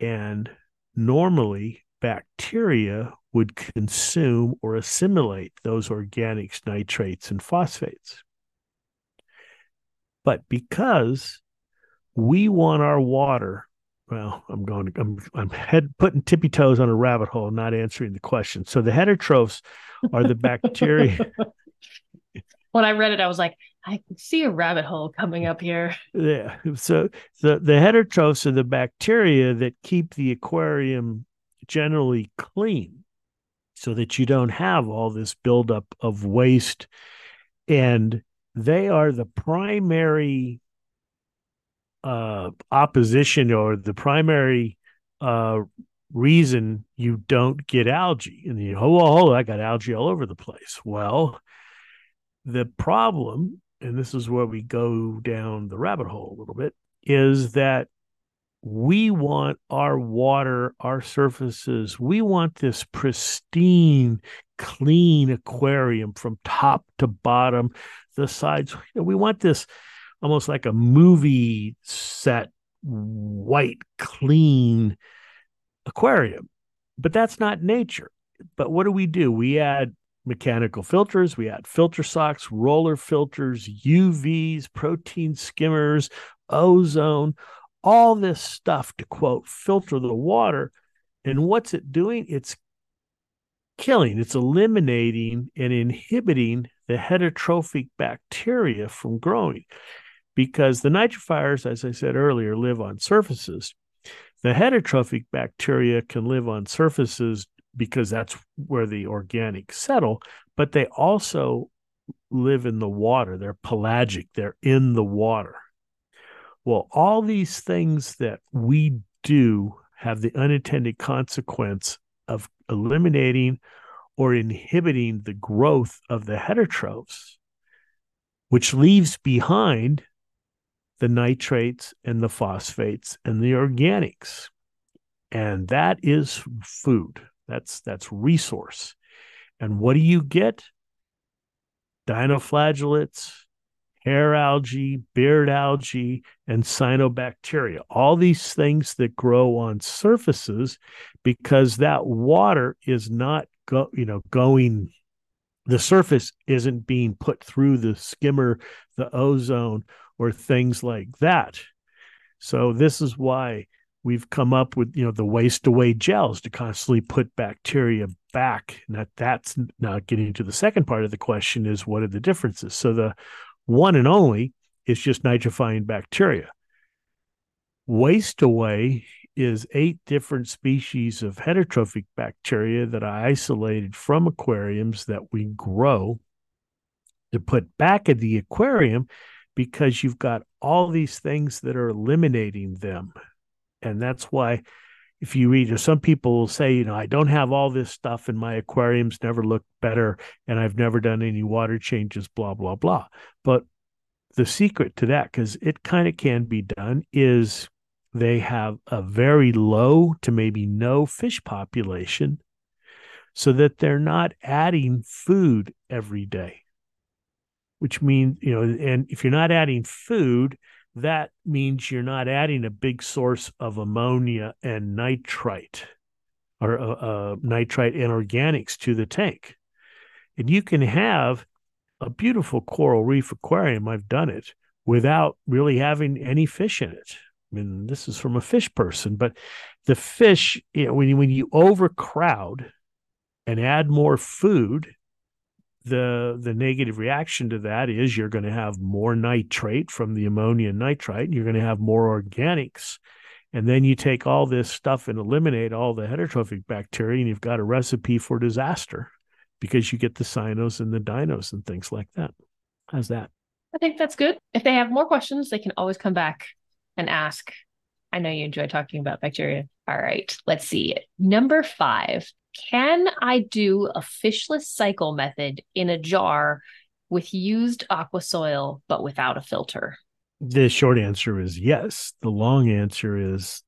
[0.00, 0.50] And
[0.94, 8.22] normally, bacteria would consume or assimilate those organics, nitrates, and phosphates.
[10.28, 11.40] But because
[12.14, 13.64] we want our water,
[14.10, 18.12] well, I'm going, I'm, I'm head putting tippy toes on a rabbit hole, not answering
[18.12, 18.66] the question.
[18.66, 19.62] So the heterotrophs
[20.12, 21.18] are the bacteria.
[22.72, 25.62] when I read it, I was like, I can see a rabbit hole coming up
[25.62, 25.96] here.
[26.12, 26.56] Yeah.
[26.74, 27.08] So
[27.40, 31.24] the, the heterotrophs are the bacteria that keep the aquarium
[31.66, 33.02] generally clean
[33.76, 36.86] so that you don't have all this buildup of waste.
[37.66, 38.22] And
[38.54, 40.60] they are the primary
[42.04, 44.76] uh, opposition or the primary
[45.20, 45.60] uh,
[46.12, 48.44] reason you don't get algae.
[48.46, 50.80] And you oh, oh, I got algae all over the place.
[50.84, 51.40] Well,
[52.44, 56.74] the problem, and this is where we go down the rabbit hole a little bit,
[57.02, 57.88] is that
[58.62, 64.20] we want our water, our surfaces, we want this pristine,
[64.58, 67.70] clean aquarium from top to bottom
[68.16, 68.72] the sides.
[68.72, 69.66] You know, we want this
[70.20, 72.50] almost like a movie set,
[72.82, 74.96] white, clean
[75.86, 76.48] aquarium.
[76.98, 78.10] But that's not nature.
[78.56, 79.32] But what do we do?
[79.32, 79.94] We add
[80.24, 86.10] mechanical filters, we add filter socks, roller filters, UVs, protein skimmers,
[86.50, 87.34] ozone,
[87.82, 90.70] all this stuff to quote filter the water.
[91.24, 92.26] And what's it doing?
[92.28, 92.56] It's
[93.78, 99.64] killing, it's eliminating and inhibiting the heterotrophic bacteria from growing
[100.34, 103.74] because the nitrifiers, as I said earlier, live on surfaces.
[104.42, 110.20] The heterotrophic bacteria can live on surfaces because that's where the organics settle,
[110.56, 111.70] but they also
[112.30, 113.36] live in the water.
[113.36, 115.56] They're pelagic, they're in the water.
[116.64, 123.58] Well, all these things that we do have the unintended consequence of eliminating
[124.16, 127.36] or inhibiting the growth of the heterotrophs,
[128.48, 130.02] which leaves behind
[130.98, 134.48] the nitrates and the phosphates and the organics.
[135.30, 137.20] And that is food.
[137.46, 138.94] That's that's resource.
[139.60, 140.64] And what do you get?
[142.06, 143.32] Dinoflagellates,
[144.04, 147.80] hair algae, beard algae, and cyanobacteria.
[147.90, 150.78] All these things that grow on surfaces
[151.28, 154.90] because that water is not go, you know, going
[155.66, 158.58] the surface isn't being put through the skimmer,
[158.96, 159.84] the ozone,
[160.18, 161.60] or things like that.
[162.38, 163.66] So this is why
[164.02, 168.80] we've come up with you know the waste away gels to constantly put bacteria back.
[168.88, 172.20] Now that's now getting to the second part of the question is what are the
[172.20, 172.74] differences?
[172.74, 173.14] So the
[173.66, 174.54] one and only
[174.86, 176.48] is just nitrifying bacteria.
[177.86, 179.04] Waste away
[179.38, 186.18] is eight different species of heterotrophic bacteria that I isolated from aquariums that we grow
[187.30, 189.06] to put back in the aquarium
[189.54, 193.12] because you've got all these things that are eliminating them.
[193.80, 194.62] And that's why
[195.20, 198.28] if you read some people will say, you know, I don't have all this stuff
[198.28, 202.74] and my aquariums never look better and I've never done any water changes, blah, blah,
[202.74, 203.06] blah.
[203.44, 203.62] But
[204.34, 207.68] the secret to that, because it kind of can be done, is
[208.14, 212.38] they have a very low to maybe no fish population
[213.34, 216.62] so that they're not adding food every day
[217.78, 220.56] which means you know and if you're not adding food
[220.94, 225.86] that means you're not adding a big source of ammonia and nitrite
[226.60, 229.56] or uh, uh, nitrite and organics to the tank
[230.36, 231.46] And you can have
[232.00, 233.88] a beautiful coral reef aquarium.
[233.88, 237.16] I've done it without really having any fish in it.
[237.50, 239.36] Mean, this is from a fish person, but
[239.86, 242.70] the fish, you know, when you, when you overcrowd
[243.46, 244.94] and add more food,
[245.84, 250.26] the the negative reaction to that is you're going to have more nitrate from the
[250.26, 251.32] ammonia and nitrite.
[251.32, 252.98] You're going to have more organics,
[253.52, 257.40] and then you take all this stuff and eliminate all the heterotrophic bacteria, and you've
[257.40, 259.10] got a recipe for disaster
[259.60, 262.32] because you get the cyanos and the dinos and things like that.
[262.88, 263.30] How's that?
[263.74, 264.38] I think that's good.
[264.54, 266.46] If they have more questions, they can always come back
[266.98, 267.50] and ask.
[268.12, 269.64] I know you enjoy talking about bacteria.
[269.86, 270.96] All right, let's see.
[271.18, 272.30] Number five
[272.70, 276.60] Can I do a fishless cycle method in a jar
[277.08, 279.96] with used aqua soil, but without a filter?
[280.40, 282.12] The short answer is yes.
[282.22, 283.62] The long answer is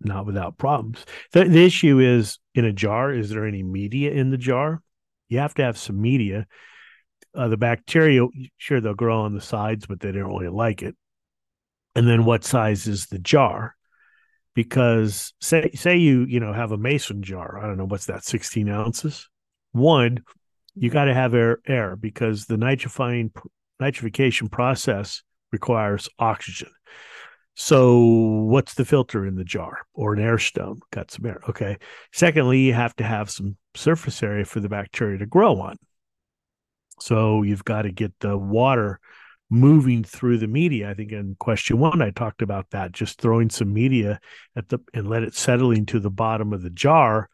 [0.00, 1.04] not without problems.
[1.32, 4.82] The, the issue is in a jar, is there any media in the jar?
[5.28, 6.46] You have to have some media.
[7.34, 8.26] Uh, the bacteria,
[8.58, 10.96] sure, they'll grow on the sides, but they don't really like it.
[11.94, 13.76] And then what size is the jar?
[14.54, 17.58] Because say say you you know have a mason jar.
[17.58, 19.28] I don't know what's that, 16 ounces.
[19.72, 20.22] One,
[20.74, 23.30] you got to have air air because the nitrifying
[23.80, 26.70] nitrification process requires oxygen.
[27.56, 30.80] So, what's the filter in the jar or an air stone?
[30.90, 31.40] Got some air.
[31.48, 31.78] Okay.
[32.12, 35.76] Secondly, you have to have some surface area for the bacteria to grow on.
[36.98, 38.98] So, you've got to get the water
[39.54, 40.90] moving through the media.
[40.90, 44.20] I think in question one, I talked about that just throwing some media
[44.56, 47.28] at the and let it settling to the bottom of the jar.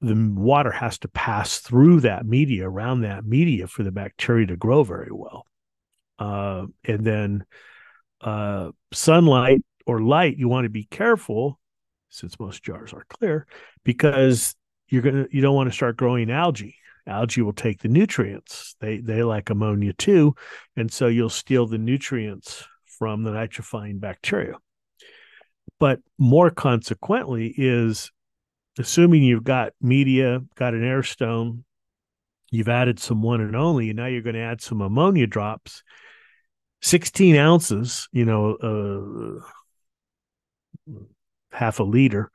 [0.00, 4.56] The water has to pass through that media, around that media, for the bacteria to
[4.56, 5.44] grow very well.
[6.18, 7.44] Uh, and then
[8.20, 11.60] uh, sunlight or light, you want to be careful
[12.08, 13.46] since most jars are clear
[13.84, 14.56] because
[14.88, 16.74] you're gonna you don't want to start growing algae.
[17.10, 18.76] Algae will take the nutrients.
[18.80, 20.34] They they like ammonia too,
[20.76, 22.66] and so you'll steal the nutrients
[22.98, 24.54] from the nitrifying bacteria.
[25.78, 28.10] But more consequently is
[28.78, 31.64] assuming you've got media, got an air stone,
[32.50, 35.82] you've added some one and only, and now you're going to add some ammonia drops
[36.82, 39.42] 16 ounces, you know,
[40.86, 40.94] uh,
[41.52, 42.30] half a liter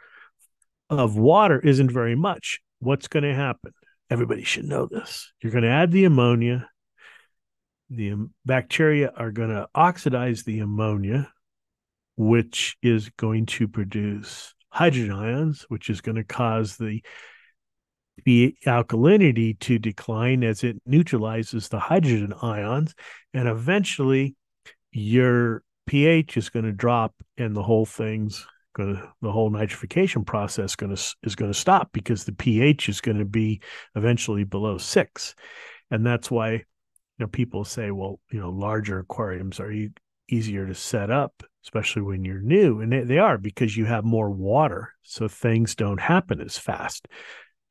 [0.90, 2.60] of water isn't very much.
[2.80, 3.74] What's going to happen?
[4.10, 5.32] Everybody should know this.
[5.42, 6.70] You're going to add the ammonia.
[7.90, 11.32] The bacteria are going to oxidize the ammonia,
[12.16, 17.02] which is going to produce hydrogen ions, which is going to cause the
[18.24, 22.96] the alkalinity to decline as it neutralizes the hydrogen ions
[23.34, 24.36] and eventually
[24.94, 30.26] your pH is going to drop and the whole thing's going to the whole nitrification
[30.26, 33.62] process going to is going to stop because the pH is going to be
[33.96, 35.36] eventually below 6
[35.92, 36.64] and that's why you
[37.20, 39.74] know people say well you know larger aquariums are
[40.30, 44.04] easier to set up especially when you're new and they, they are because you have
[44.04, 47.08] more water so things don't happen as fast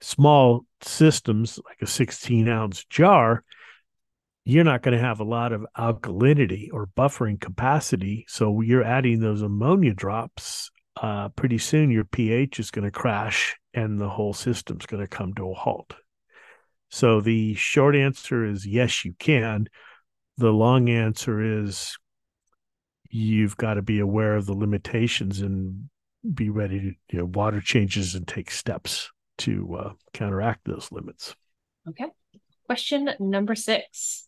[0.05, 3.43] small systems like a 16 ounce jar,
[4.45, 8.27] you're not going to have a lot of alkalinity or buffering capacity.
[8.29, 10.71] So you're adding those ammonia drops.
[11.01, 15.09] Uh, pretty soon your pH is going to crash and the whole system's going to
[15.09, 15.95] come to a halt.
[16.91, 19.69] So the short answer is yes, you can.
[20.39, 21.97] The long answer is
[23.11, 25.89] you've got to be aware of the limitations and
[26.33, 31.35] be ready to, you know, water changes and take steps to uh, counteract those limits.
[31.89, 32.07] Okay.
[32.67, 34.27] Question number six.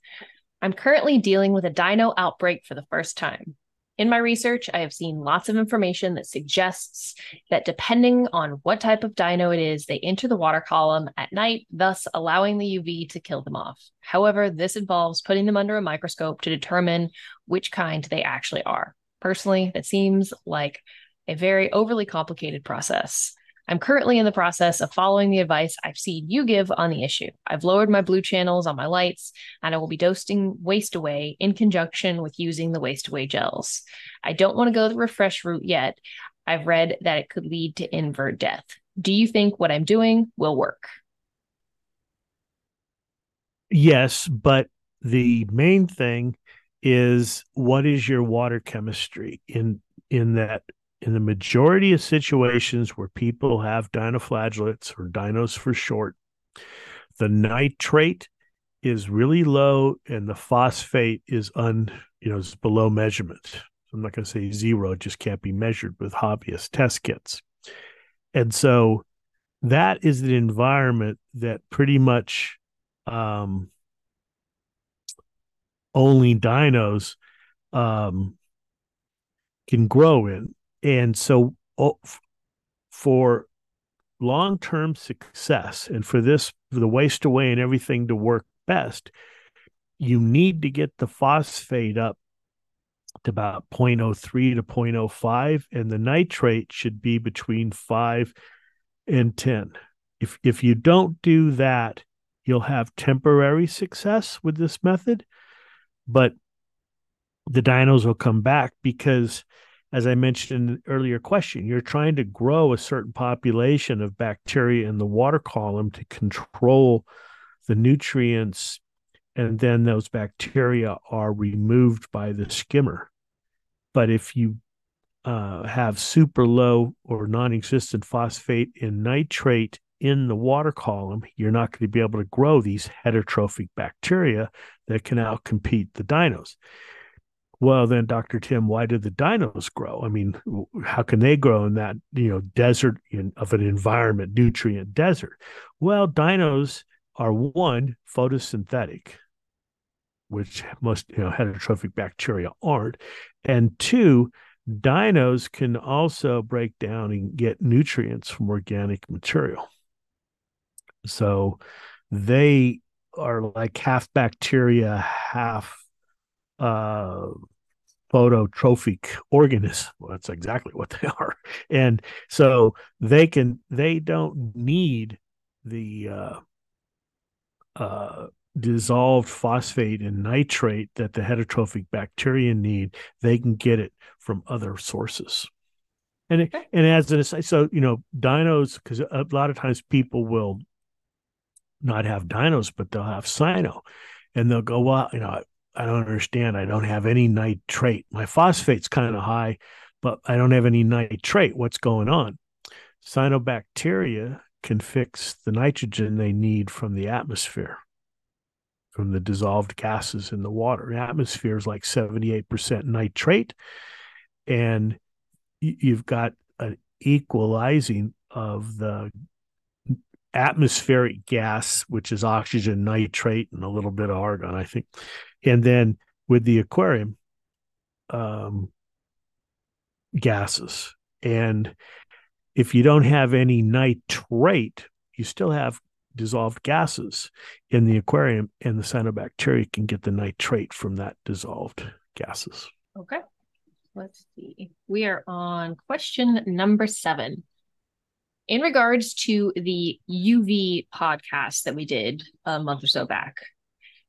[0.60, 3.56] I'm currently dealing with a dino outbreak for the first time.
[3.98, 7.14] In my research, I have seen lots of information that suggests
[7.48, 11.32] that depending on what type of dino it is, they enter the water column at
[11.32, 13.82] night, thus allowing the UV to kill them off.
[14.00, 17.10] However, this involves putting them under a microscope to determine
[17.46, 18.94] which kind they actually are.
[19.20, 20.82] Personally, that seems like
[21.26, 23.34] a very overly complicated process.
[23.68, 27.02] I'm currently in the process of following the advice I've seen you give on the
[27.02, 27.30] issue.
[27.46, 31.36] I've lowered my blue channels on my lights, and I will be dosing waste away
[31.40, 33.82] in conjunction with using the waste away gels.
[34.22, 35.98] I don't want to go the refresh route yet.
[36.46, 38.64] I've read that it could lead to invert death.
[39.00, 40.88] Do you think what I'm doing will work?
[43.68, 44.68] Yes, but
[45.02, 46.36] the main thing
[46.82, 50.62] is what is your water chemistry in in that
[51.06, 56.16] in the majority of situations where people have dinoflagellates or dinos for short,
[57.20, 58.28] the nitrate
[58.82, 61.90] is really low and the phosphate is un
[62.20, 63.62] you know is below measurement.
[63.92, 67.40] I'm not going to say zero; it just can't be measured with hobbyist test kits.
[68.34, 69.04] And so
[69.62, 72.58] that is the environment that pretty much
[73.06, 73.70] um,
[75.94, 77.14] only dinos
[77.72, 78.36] um,
[79.68, 80.55] can grow in.
[80.82, 81.54] And so
[82.90, 83.46] for
[84.20, 89.10] long term success and for this, for the waste away and everything to work best,
[89.98, 92.18] you need to get the phosphate up
[93.24, 98.32] to about 0.03 to 0.05 and the nitrate should be between 5
[99.06, 99.72] and 10
[100.20, 102.04] if if you don't do that
[102.44, 105.24] you'll have temporary success with this method
[106.06, 106.34] but
[107.48, 109.44] the dinos will come back because
[109.92, 114.16] as i mentioned in the earlier question you're trying to grow a certain population of
[114.16, 117.04] bacteria in the water column to control
[117.66, 118.80] the nutrients
[119.36, 123.10] and then those bacteria are removed by the skimmer.
[123.92, 124.56] But if you
[125.24, 131.50] uh, have super low or non existent phosphate and nitrate in the water column, you're
[131.50, 134.50] not going to be able to grow these heterotrophic bacteria
[134.88, 136.56] that can outcompete the dinos.
[137.58, 138.38] Well, then, Dr.
[138.38, 140.02] Tim, why did the dinos grow?
[140.04, 140.40] I mean,
[140.84, 145.40] how can they grow in that you know desert in, of an environment, nutrient desert?
[145.80, 146.84] Well, dinos
[147.16, 149.12] are one photosynthetic
[150.28, 152.96] which most you know heterotrophic bacteria aren't,
[153.44, 154.30] and two,
[154.68, 159.68] dinos can also break down and get nutrients from organic material.
[161.06, 161.58] So
[162.10, 162.80] they
[163.16, 165.85] are like half bacteria, half
[166.58, 167.28] uh,
[168.12, 169.92] phototrophic organism.
[169.98, 171.36] Well, that's exactly what they are.
[171.70, 175.18] And so they can they don't need
[175.64, 176.40] the uh,
[177.76, 178.26] uh,
[178.58, 184.76] dissolved phosphate and nitrate that the heterotrophic bacteria need, they can get it from other
[184.76, 185.46] sources.
[186.28, 186.66] And okay.
[186.72, 190.58] and as an aside, so you know dinos because a lot of times people will
[191.80, 193.82] not have dinos but they'll have cyano,
[194.34, 195.40] and they'll go well you know
[195.76, 199.58] I, don't understand I don't have any nitrate my phosphate's kind of high
[200.02, 202.38] but I don't have any nitrate what's going on?
[203.04, 207.78] Cyanobacteria can fix the nitrogen they need from the atmosphere
[208.96, 210.88] from the dissolved gases in the water.
[210.90, 213.52] The atmosphere is like 78% nitrate,
[214.46, 214.98] and
[215.60, 219.12] you've got an equalizing of the
[220.32, 224.86] atmospheric gas, which is oxygen, nitrate, and a little bit of argon, I think.
[225.46, 225.96] And then
[226.28, 227.16] with the aquarium,
[228.10, 228.70] um,
[230.14, 230.94] gases.
[231.22, 231.74] And
[232.54, 235.80] if you don't have any nitrate, you still have
[236.14, 237.30] dissolved gases
[237.70, 242.68] in the aquarium, and the cyanobacteria can get the nitrate from that dissolved gases.
[242.98, 243.20] Okay.
[243.94, 244.70] Let's see.
[244.88, 247.44] We are on question number seven.
[248.46, 253.38] In regards to the UV podcast that we did a month or so back,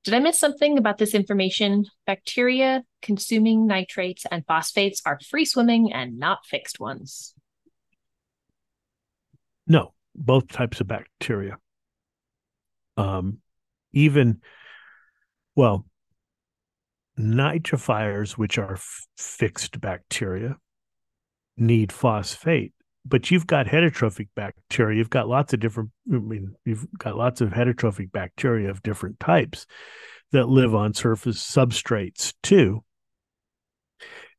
[0.07, 1.85] did I miss something about this information?
[2.05, 7.33] Bacteria consuming nitrates and phosphates are free swimming and not fixed ones.
[9.67, 11.57] No, both types of bacteria
[12.97, 13.39] um,
[13.91, 14.41] even
[15.55, 15.85] well
[17.19, 20.57] nitrifiers which are f- fixed bacteria
[21.57, 22.73] need phosphate
[23.07, 27.41] but you've got heterotrophic bacteria you've got lots of different i mean you've got lots
[27.41, 29.65] of heterotrophic bacteria of different types
[30.31, 32.83] that live on surface substrates too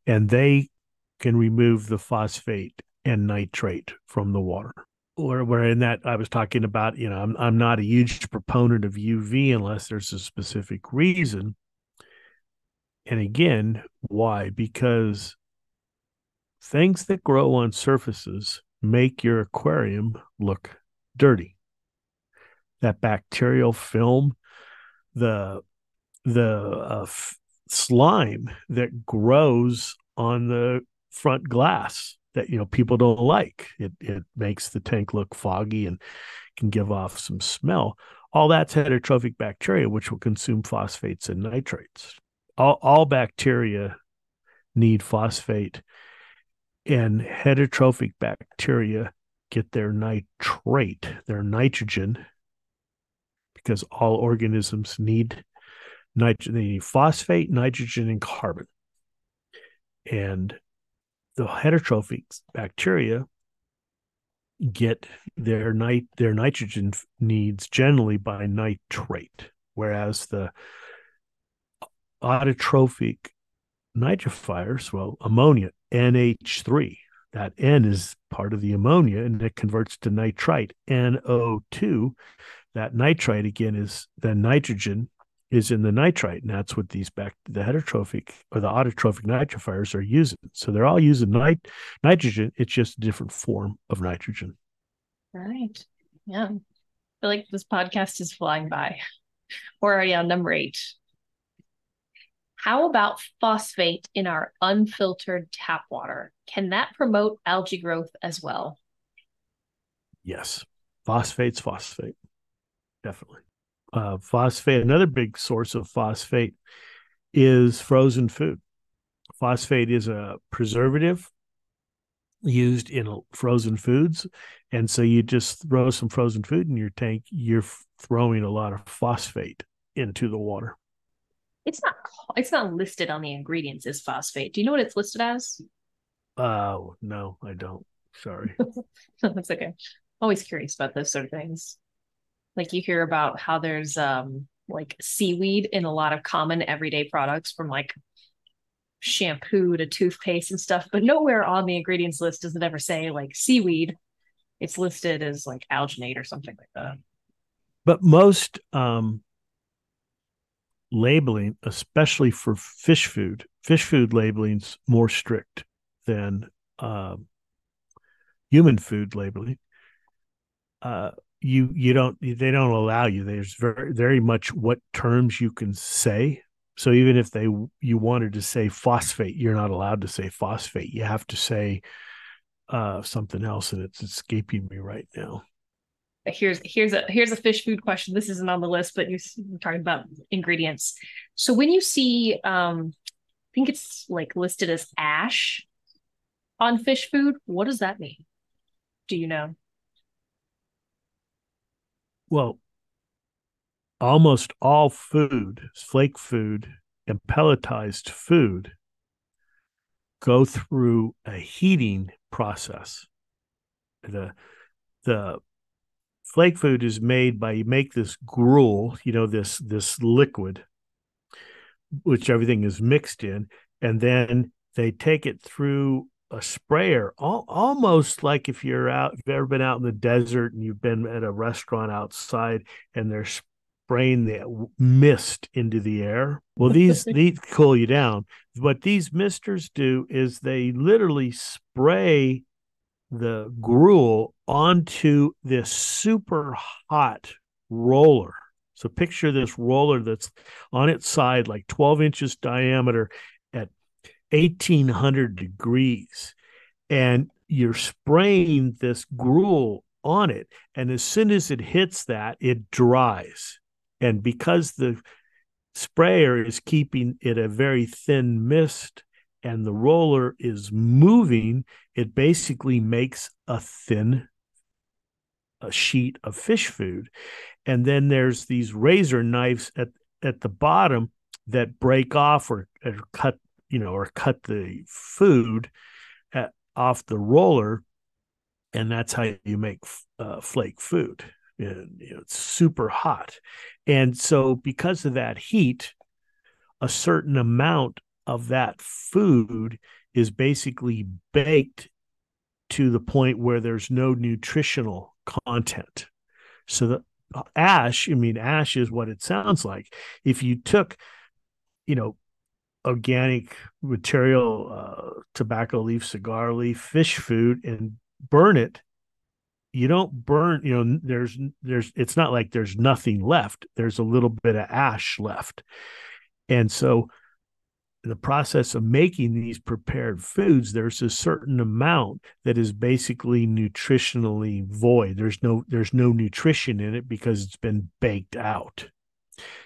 [0.07, 0.69] and they
[1.21, 4.75] can remove the phosphate and nitrate from the water
[5.19, 8.31] or where in that I was talking about, you know, I'm I'm not a huge
[8.31, 11.57] proponent of UV unless there's a specific reason.
[13.05, 14.51] And again, why?
[14.51, 15.37] Because
[16.63, 20.79] things that grow on surfaces make your aquarium look
[21.17, 21.57] dirty.
[22.81, 24.37] That bacterial film,
[25.15, 25.63] the
[26.25, 27.37] the uh, f-
[27.69, 33.69] slime that grows on the front glass that you know people don't like.
[33.79, 36.01] It it makes the tank look foggy and
[36.57, 37.97] can give off some smell.
[38.33, 42.15] All that's heterotrophic bacteria, which will consume phosphates and nitrates.
[42.57, 43.97] All all bacteria
[44.75, 45.83] need phosphate,
[46.89, 49.13] and heterotrophic bacteria
[49.51, 52.25] get their nitrate, their nitrogen,
[53.55, 55.45] because all organisms need
[56.17, 56.55] nitrogen.
[56.55, 58.67] They need phosphate, nitrogen, and carbon.
[60.11, 60.55] And
[61.37, 62.25] the heterotrophic
[62.55, 63.27] bacteria
[64.73, 70.51] get their nit their nitrogen needs generally by nitrate, whereas the
[72.23, 73.19] autotrophic
[73.97, 76.99] nitrifiers, well, ammonia, NH3,
[77.33, 82.15] that N is part of the ammonia and it converts to nitrite, NO2,
[82.75, 85.09] that nitrite again is the nitrogen
[85.51, 89.95] is in the nitrite, and that's what these back the heterotrophic or the autotrophic nitrifiers
[89.95, 90.37] are using.
[90.53, 91.69] So they're all using nit-
[92.03, 92.53] nitrogen.
[92.57, 94.57] It's just a different form of nitrogen.
[95.33, 95.85] Right.
[96.27, 96.45] Yeah.
[96.45, 96.61] I feel
[97.23, 98.99] like this podcast is flying by.
[99.81, 100.79] We're already on number eight.
[102.63, 106.33] How about phosphate in our unfiltered tap water?
[106.47, 108.79] Can that promote algae growth as well?
[110.25, 110.65] Yes.
[111.07, 112.17] Phosphate's phosphate.
[113.03, 113.41] Definitely.
[113.93, 116.55] Uh, phosphate, another big source of phosphate
[117.33, 118.61] is frozen food.
[119.39, 121.31] Phosphate is a preservative
[122.43, 124.27] used in frozen foods.
[124.73, 127.65] And so you just throw some frozen food in your tank, you're
[127.99, 129.65] throwing a lot of phosphate
[129.97, 130.77] into the water.
[131.69, 131.97] It's not
[132.35, 134.55] it's not listed on the ingredients as phosphate.
[134.55, 135.61] Do you know what it's listed as?
[136.39, 137.85] Oh, no, I don't.
[138.23, 138.55] Sorry.
[139.23, 139.75] That's okay.
[140.19, 141.77] Always curious about those sort of things.
[142.57, 147.05] Like you hear about how there's um like seaweed in a lot of common everyday
[147.05, 147.93] products from like
[149.01, 153.11] shampoo to toothpaste and stuff, but nowhere on the ingredients list does it ever say
[153.11, 153.95] like seaweed.
[154.59, 156.97] It's listed as like alginate or something like that.
[157.85, 159.23] But most um
[160.91, 165.65] labeling, especially for fish food, fish food labeling's more strict
[166.07, 167.17] than uh,
[168.51, 169.59] human food labeling.
[170.81, 171.11] Uh,
[171.41, 173.25] you you don't they don't allow you.
[173.25, 176.43] There's very very much what terms you can say.
[176.77, 177.47] So even if they
[177.81, 180.93] you wanted to say phosphate, you're not allowed to say phosphate.
[180.93, 181.83] You have to say
[182.69, 185.43] uh, something else, and it's escaping me right now
[186.31, 188.15] here's here's a here's a fish food question.
[188.15, 189.19] This isn't on the list, but you're
[189.61, 190.95] talking about ingredients.
[191.35, 195.67] So when you see, um, I think it's like listed as ash
[196.61, 197.37] on fish food.
[197.47, 198.25] What does that mean?
[199.09, 199.55] Do you know?
[202.31, 202.59] Well,
[204.01, 206.69] almost all food, flake food,
[207.07, 208.73] and pelletized food
[210.21, 213.07] go through a heating process.
[214.03, 214.33] The
[215.05, 215.39] the
[216.33, 220.65] flake food is made by you make this gruel, you know, this this liquid,
[222.03, 223.49] which everything is mixed in,
[223.81, 229.21] and then they take it through a sprayer, all, almost like if you're out, if
[229.27, 232.65] you've ever been out in the desert and you've been at a restaurant outside
[232.95, 236.43] and they're spraying the mist into the air.
[236.57, 238.27] Well, these these cool you down.
[238.57, 242.45] What these misters do is they literally spray
[243.11, 246.55] the gruel onto this super
[246.89, 247.33] hot
[247.71, 248.35] roller.
[248.75, 250.31] So picture this roller that's
[250.73, 253.11] on its side, like 12 inches diameter
[253.53, 253.71] at
[254.31, 256.35] 1800 degrees.
[256.91, 260.49] And you're spraying this gruel on it.
[260.75, 263.59] And as soon as it hits that, it dries.
[264.01, 265.01] And because the
[265.75, 269.03] sprayer is keeping it a very thin mist,
[269.43, 271.65] and the roller is moving,
[271.95, 274.29] it basically makes a thin
[275.61, 277.09] a sheet of fish food.
[277.67, 279.89] And then there's these razor knives at,
[280.23, 281.11] at the bottom
[281.49, 285.71] that break off or, or cut, you know, or cut the food
[286.33, 287.83] at, off the roller.
[288.73, 289.81] And that's how you make
[290.19, 291.25] uh, flake food.
[291.59, 293.41] And, you know, it's super hot.
[293.87, 295.95] And so, because of that heat,
[296.81, 299.79] a certain amount of that food
[300.15, 301.89] is basically baked
[302.71, 306.07] to the point where there's no nutritional content.
[306.67, 309.95] So the ash, I mean, ash is what it sounds like.
[310.25, 310.97] If you took,
[311.87, 312.17] you know,
[312.85, 317.93] organic material, uh, tobacco leaf, cigar leaf, fish food, and
[318.31, 318.83] burn it,
[319.73, 320.61] you don't burn.
[320.65, 321.93] You know, there's there's.
[321.97, 323.67] It's not like there's nothing left.
[323.77, 325.63] There's a little bit of ash left,
[326.49, 327.09] and so
[328.09, 334.67] the process of making these prepared foods there's a certain amount that is basically nutritionally
[334.67, 335.17] void.
[335.17, 338.89] There's no there's no nutrition in it because it's been baked out.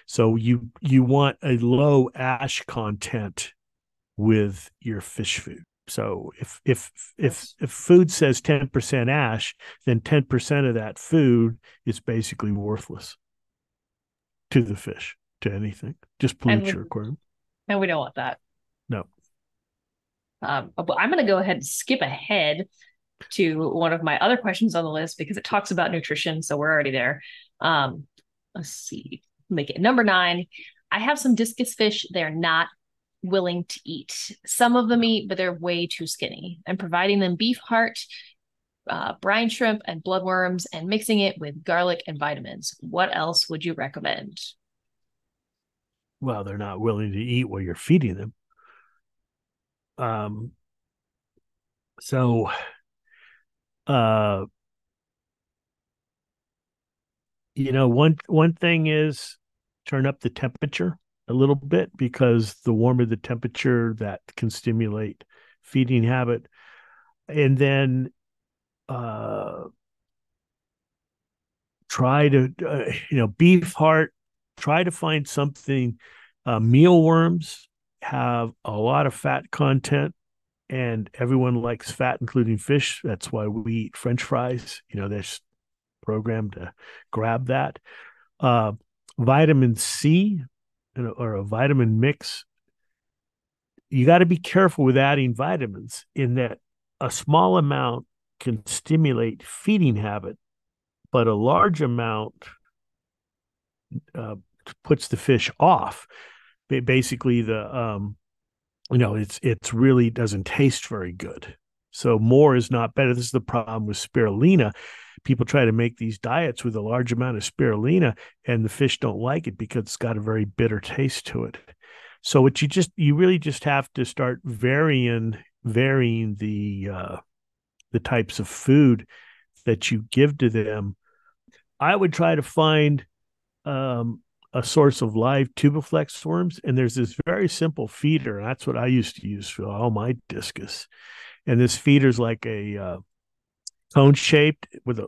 [0.05, 3.53] So you you want a low ash content
[4.17, 5.63] with your fish food.
[5.87, 11.99] So if if if if food says 10% ash then 10% of that food is
[11.99, 13.17] basically worthless
[14.51, 17.17] to the fish to anything just pollute your aquarium
[17.67, 18.39] and we don't want that.
[18.89, 19.05] No.
[20.41, 22.67] Um, but I'm going to go ahead and skip ahead
[23.31, 26.41] to one of my other questions on the list because it talks about nutrition.
[26.41, 27.21] So we're already there.
[27.61, 28.05] Um,
[28.53, 29.23] let's see.
[29.49, 30.47] Make it number nine.
[30.91, 32.05] I have some discus fish.
[32.11, 32.67] They're not
[33.21, 34.37] willing to eat.
[34.45, 36.59] Some of them eat, but they're way too skinny.
[36.67, 37.97] I'm providing them beef heart
[38.89, 42.75] uh, brine shrimp and bloodworms and mixing it with garlic and vitamins.
[42.79, 44.39] What else would you recommend?
[46.23, 48.33] Well, they're not willing to eat what you're feeding them.
[49.97, 50.51] Um,
[51.99, 52.49] so,
[53.87, 54.45] uh,
[57.55, 59.37] you know, one one thing is
[59.85, 60.97] turn up the temperature
[61.27, 65.23] a little bit because the warmer the temperature, that can stimulate
[65.61, 66.47] feeding habit,
[67.27, 68.11] and then
[68.89, 69.63] uh,
[71.89, 74.13] try to uh, you know beef heart.
[74.57, 75.97] Try to find something.
[76.45, 77.67] Uh, mealworms
[78.01, 80.13] have a lot of fat content
[80.69, 83.01] and everyone likes fat, including fish.
[83.03, 84.81] That's why we eat French fries.
[84.89, 85.23] You know, they're
[86.01, 86.73] programmed to
[87.11, 87.79] grab that.
[88.39, 88.73] Uh,
[89.17, 90.41] vitamin C
[90.97, 92.45] or a vitamin mix.
[93.89, 96.57] You got to be careful with adding vitamins in that
[96.99, 98.05] a small amount
[98.39, 100.37] can stimulate feeding habit,
[101.11, 102.45] but a large amount
[104.15, 104.35] uh,
[104.83, 106.07] puts the fish off.
[106.69, 108.15] Basically, the um,
[108.89, 111.55] you know it's it's really doesn't taste very good.
[111.91, 113.13] So more is not better.
[113.13, 114.73] This is the problem with spirulina.
[115.23, 118.99] People try to make these diets with a large amount of spirulina and the fish
[118.99, 121.57] don't like it because it's got a very bitter taste to it.
[122.21, 127.17] So what you just you really just have to start varying varying the uh
[127.91, 129.05] the types of food
[129.65, 130.95] that you give to them.
[131.79, 133.05] I would try to find
[133.65, 134.21] um
[134.53, 136.59] a source of live tubiflex worms.
[136.63, 138.37] And there's this very simple feeder.
[138.37, 140.87] And that's what I used to use for all my discus.
[141.47, 142.97] And this feeder's like a uh,
[143.93, 145.07] cone shaped with a,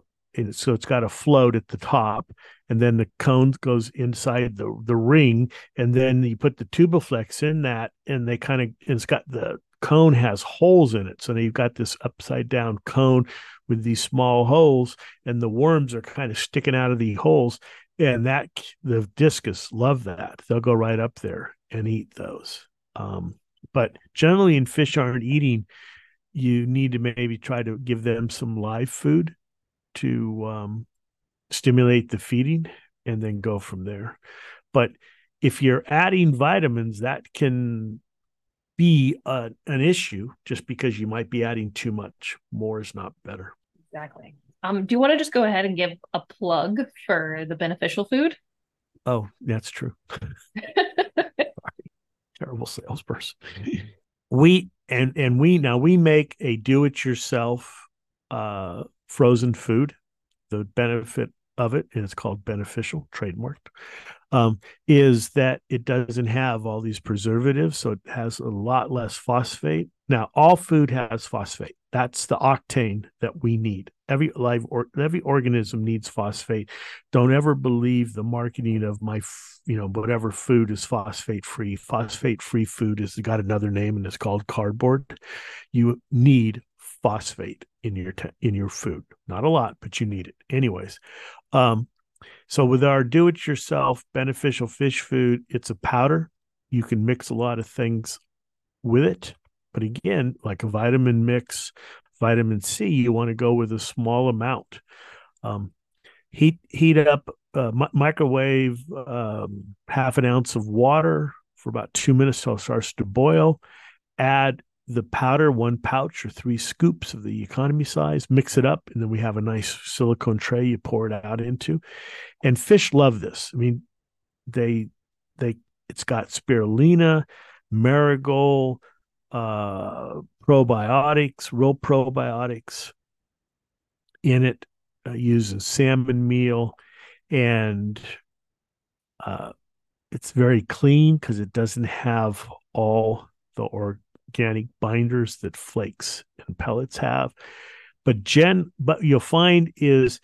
[0.52, 2.30] so it's got a float at the top,
[2.70, 7.42] and then the cone goes inside the the ring, and then you put the tubiflex
[7.42, 11.34] in that, and they kind of it's got the cone has holes in it, so
[11.36, 13.26] you've got this upside down cone
[13.70, 17.60] with these small holes, and the worms are kind of sticking out of the holes,
[18.00, 18.50] and that
[18.84, 20.42] the discus love that.
[20.48, 22.68] They'll go right up there and eat those.
[22.96, 23.36] Um,
[23.74, 25.66] but generally in fish aren't eating
[26.34, 29.34] you need to maybe try to give them some live food
[29.94, 30.86] to um,
[31.50, 32.66] stimulate the feeding
[33.06, 34.20] and then go from there.
[34.74, 34.92] But
[35.42, 38.02] if you're adding vitamins that can
[38.78, 42.38] be a, an issue just because you might be adding too much.
[42.52, 43.54] More is not better.
[43.94, 44.36] Exactly
[44.66, 48.06] um, do you want to just go ahead and give a plug for the beneficial
[48.06, 48.36] food?
[49.06, 49.94] Oh, that's true.
[52.40, 53.38] Terrible salesperson.
[54.30, 57.86] we and and we now we make a do-it-yourself
[58.32, 59.94] uh, frozen food.
[60.50, 63.70] The benefit of it, and it's called beneficial, trademarked,
[64.32, 69.16] um, is that it doesn't have all these preservatives, so it has a lot less
[69.16, 69.90] phosphate.
[70.10, 71.76] Now, all food has phosphate.
[71.96, 73.90] That's the octane that we need.
[74.10, 76.70] Every live or every organism needs phosphate.
[77.14, 79.22] Don't ever believe the marketing of my,
[79.66, 81.78] you know, whatever food is phosphate free.
[81.78, 85.18] Phosphate free food has got another name and it's called cardboard.
[85.72, 86.64] You need
[87.02, 89.06] phosphate in your in your food.
[89.30, 91.00] Not a lot, but you need it anyways.
[91.54, 91.88] Um,
[92.50, 96.30] so with our do-it-yourself beneficial fish food, it's a powder.
[96.70, 98.20] You can mix a lot of things
[98.84, 99.34] with it
[99.76, 101.74] but again, like a vitamin mix,
[102.22, 104.80] vitamin C, you want to go with a small amount.
[105.44, 105.74] Um,
[106.32, 112.14] heat heat up uh, mi- microwave um, half an ounce of water for about two
[112.14, 113.60] minutes till it starts to boil.
[114.18, 118.90] Add the powder, one pouch or three scoops of the economy size, mix it up,
[118.94, 121.82] and then we have a nice silicone tray you pour it out into.
[122.46, 123.52] And fish love this.
[123.54, 123.82] I mean,
[124.48, 124.88] they
[125.38, 125.58] they
[125.90, 127.26] it's got spirulina,
[127.70, 128.80] marigold,
[129.32, 132.92] uh, probiotics, real probiotics
[134.24, 134.66] in it,
[135.08, 136.74] uh, using salmon meal,
[137.30, 138.00] and
[139.24, 139.52] uh,
[140.12, 146.98] it's very clean because it doesn't have all the organic binders that flakes and pellets
[146.98, 147.34] have.
[148.04, 150.20] But Jen, but you'll find is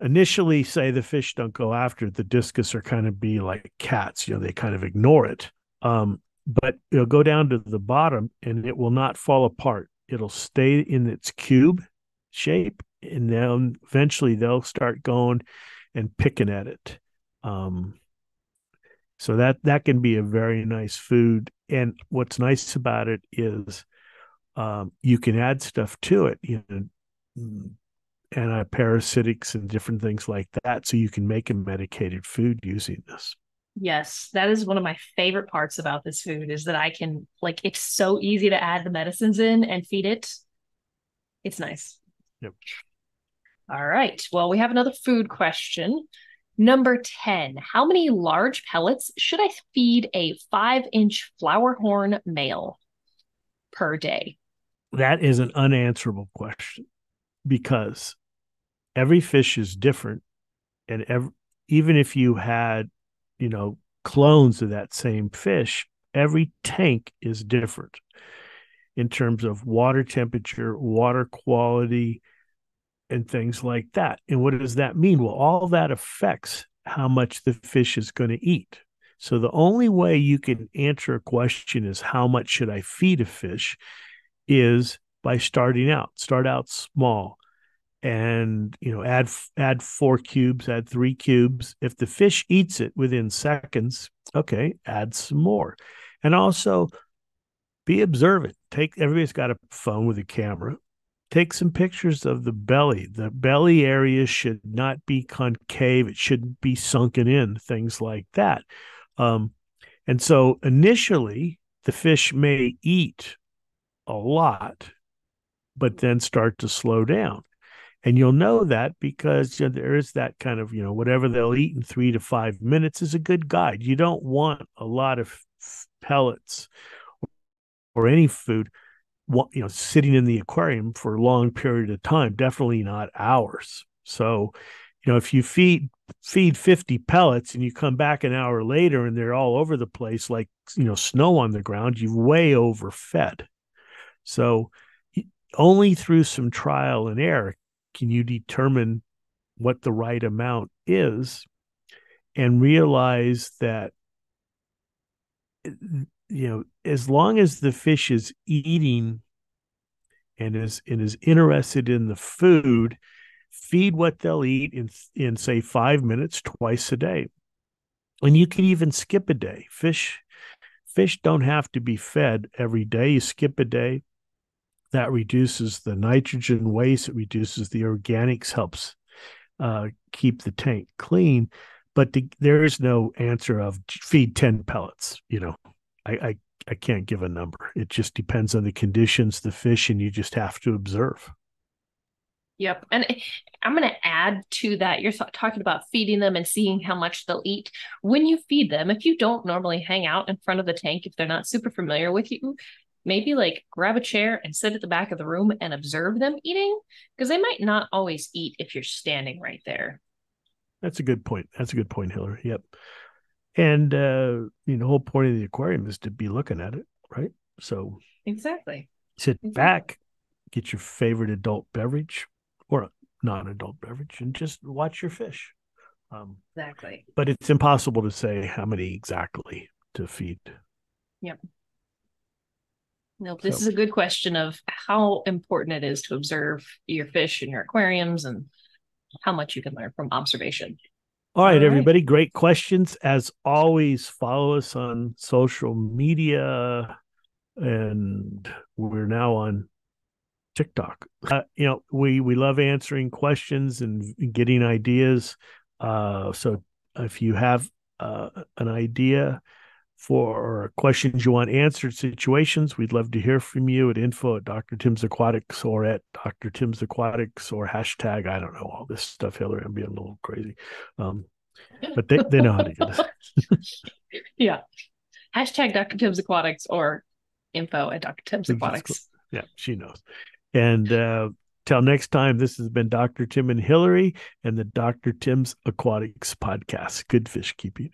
[0.00, 3.72] initially say the fish don't go after it, the discus are kind of be like
[3.78, 5.50] cats, you know, they kind of ignore it.
[5.82, 9.88] Um, but it'll go down to the bottom and it will not fall apart.
[10.08, 11.82] It'll stay in its cube
[12.30, 15.42] shape, and then eventually they'll start going
[15.94, 16.98] and picking at it.
[17.42, 17.94] Um,
[19.18, 21.50] so that that can be a very nice food.
[21.68, 23.84] And what's nice about it is
[24.56, 27.70] um, you can add stuff to it, you know,
[28.34, 33.36] antiparasitics and different things like that, so you can make a medicated food using this.
[33.76, 37.26] Yes, that is one of my favorite parts about this food is that I can
[37.42, 40.32] like it's so easy to add the medicines in and feed it.
[41.42, 41.98] It's nice.
[42.40, 42.52] Yep.
[43.70, 44.22] All right.
[44.32, 46.06] Well, we have another food question.
[46.56, 47.56] Number 10.
[47.72, 52.78] How many large pellets should I feed a five inch flowerhorn male
[53.72, 54.38] per day?
[54.92, 56.86] That is an unanswerable question
[57.44, 58.14] because
[58.94, 60.22] every fish is different.
[60.86, 61.30] And every,
[61.68, 62.90] even if you had,
[63.38, 67.96] you know, clones of that same fish, every tank is different
[68.96, 72.22] in terms of water temperature, water quality,
[73.10, 74.20] and things like that.
[74.28, 75.22] And what does that mean?
[75.22, 78.78] Well, all that affects how much the fish is going to eat.
[79.18, 83.20] So the only way you can answer a question is how much should I feed
[83.20, 83.76] a fish
[84.46, 86.10] is by starting out.
[86.14, 87.38] Start out small
[88.04, 91.74] and you know add add 4 cubes, add 3 cubes.
[91.80, 95.76] If the fish eats it within seconds, okay, add some more.
[96.22, 96.88] And also
[97.84, 98.56] be observant.
[98.70, 100.76] Take everybody's got a phone with a camera
[101.34, 103.08] take some pictures of the belly.
[103.10, 108.62] The belly area should not be concave, it shouldn't be sunken in, things like that.
[109.18, 109.50] Um,
[110.06, 113.36] and so initially, the fish may eat
[114.06, 114.88] a lot,
[115.76, 117.42] but then start to slow down.
[118.04, 121.28] And you'll know that because you know, there is that kind of, you know, whatever
[121.28, 123.82] they'll eat in three to five minutes is a good guide.
[123.82, 125.36] You don't want a lot of
[126.02, 126.68] pellets
[127.94, 128.68] or any food
[129.28, 133.86] you know sitting in the aquarium for a long period of time definitely not hours
[134.02, 134.52] so
[135.04, 135.88] you know if you feed
[136.22, 139.86] feed 50 pellets and you come back an hour later and they're all over the
[139.86, 143.46] place like you know snow on the ground you've way overfed
[144.24, 144.70] so
[145.56, 147.54] only through some trial and error
[147.94, 149.02] can you determine
[149.56, 151.44] what the right amount is
[152.36, 153.92] and realize that
[156.28, 159.20] you know, as long as the fish is eating
[160.38, 162.96] and is and is interested in the food,
[163.50, 167.28] feed what they'll eat in in say five minutes twice a day.
[168.22, 169.66] And you can even skip a day.
[169.70, 170.20] Fish
[170.86, 173.10] fish don't have to be fed every day.
[173.10, 174.02] You skip a day.
[174.94, 178.94] That reduces the nitrogen waste, it reduces the organics, helps
[179.58, 181.50] uh, keep the tank clean.
[181.94, 185.56] But the, there is no answer of feed 10 pellets, you know,
[186.06, 186.36] I, I
[186.66, 187.70] I can't give a number.
[187.76, 191.30] It just depends on the conditions, the fish, and you just have to observe.
[192.58, 192.86] Yep.
[192.92, 193.04] And
[193.62, 195.02] I'm going to add to that.
[195.02, 197.70] You're talking about feeding them and seeing how much they'll eat.
[198.00, 201.04] When you feed them, if you don't normally hang out in front of the tank,
[201.04, 202.56] if they're not super familiar with you,
[203.04, 206.18] maybe like grab a chair and sit at the back of the room and observe
[206.18, 206.78] them eating
[207.16, 210.00] because they might not always eat if you're standing right there.
[210.82, 211.48] That's a good point.
[211.56, 212.40] That's a good point, Hillary.
[212.44, 212.62] Yep.
[213.56, 216.74] And uh, you know, the whole point of the aquarium is to be looking at
[216.74, 216.86] it,
[217.16, 217.30] right?
[217.60, 218.88] So exactly.
[219.16, 219.50] Sit exactly.
[219.50, 219.98] back,
[220.50, 222.26] get your favorite adult beverage
[222.68, 222.88] or
[223.22, 225.52] non-adult beverage, and just watch your fish.
[226.10, 227.06] Um, exactly.
[227.16, 230.40] But it's impossible to say how many exactly to feed.
[231.22, 231.38] Yep.
[233.20, 233.62] No, this so.
[233.62, 237.62] is a good question of how important it is to observe your fish in your
[237.62, 238.46] aquariums and
[239.22, 240.76] how much you can learn from observation.
[241.34, 242.00] All right, All right, everybody.
[242.00, 242.96] Great questions.
[242.96, 246.98] As always, follow us on social media.
[247.56, 249.68] And we're now on
[250.54, 251.06] TikTok.
[251.30, 255.36] Uh, you know, we we love answering questions and getting ideas.
[255.80, 256.62] Uh, so
[256.96, 257.68] if you have
[258.00, 259.40] uh, an idea
[260.06, 264.44] for questions you want answered situations, we'd love to hear from you at info at
[264.44, 264.76] Dr.
[264.76, 266.50] Tim's Aquatics or at Dr.
[266.50, 269.62] Tim's Aquatics or hashtag, I don't know, all this stuff, Hillary.
[269.64, 270.56] I'm being a little crazy.
[270.98, 271.24] Um,
[271.94, 274.22] but they, they know how to get it.
[274.36, 274.60] yeah.
[275.34, 275.96] Hashtag Dr.
[275.96, 277.02] Tim's Aquatics or
[277.54, 278.24] info at Dr.
[278.26, 279.08] Tim's Aquatics.
[279.30, 280.02] Yeah, she knows.
[280.52, 281.30] And uh,
[281.64, 283.24] till next time, this has been Dr.
[283.24, 285.12] Tim and Hillary and the Dr.
[285.12, 287.08] Tim's Aquatics podcast.
[287.08, 287.92] Good fish keeping.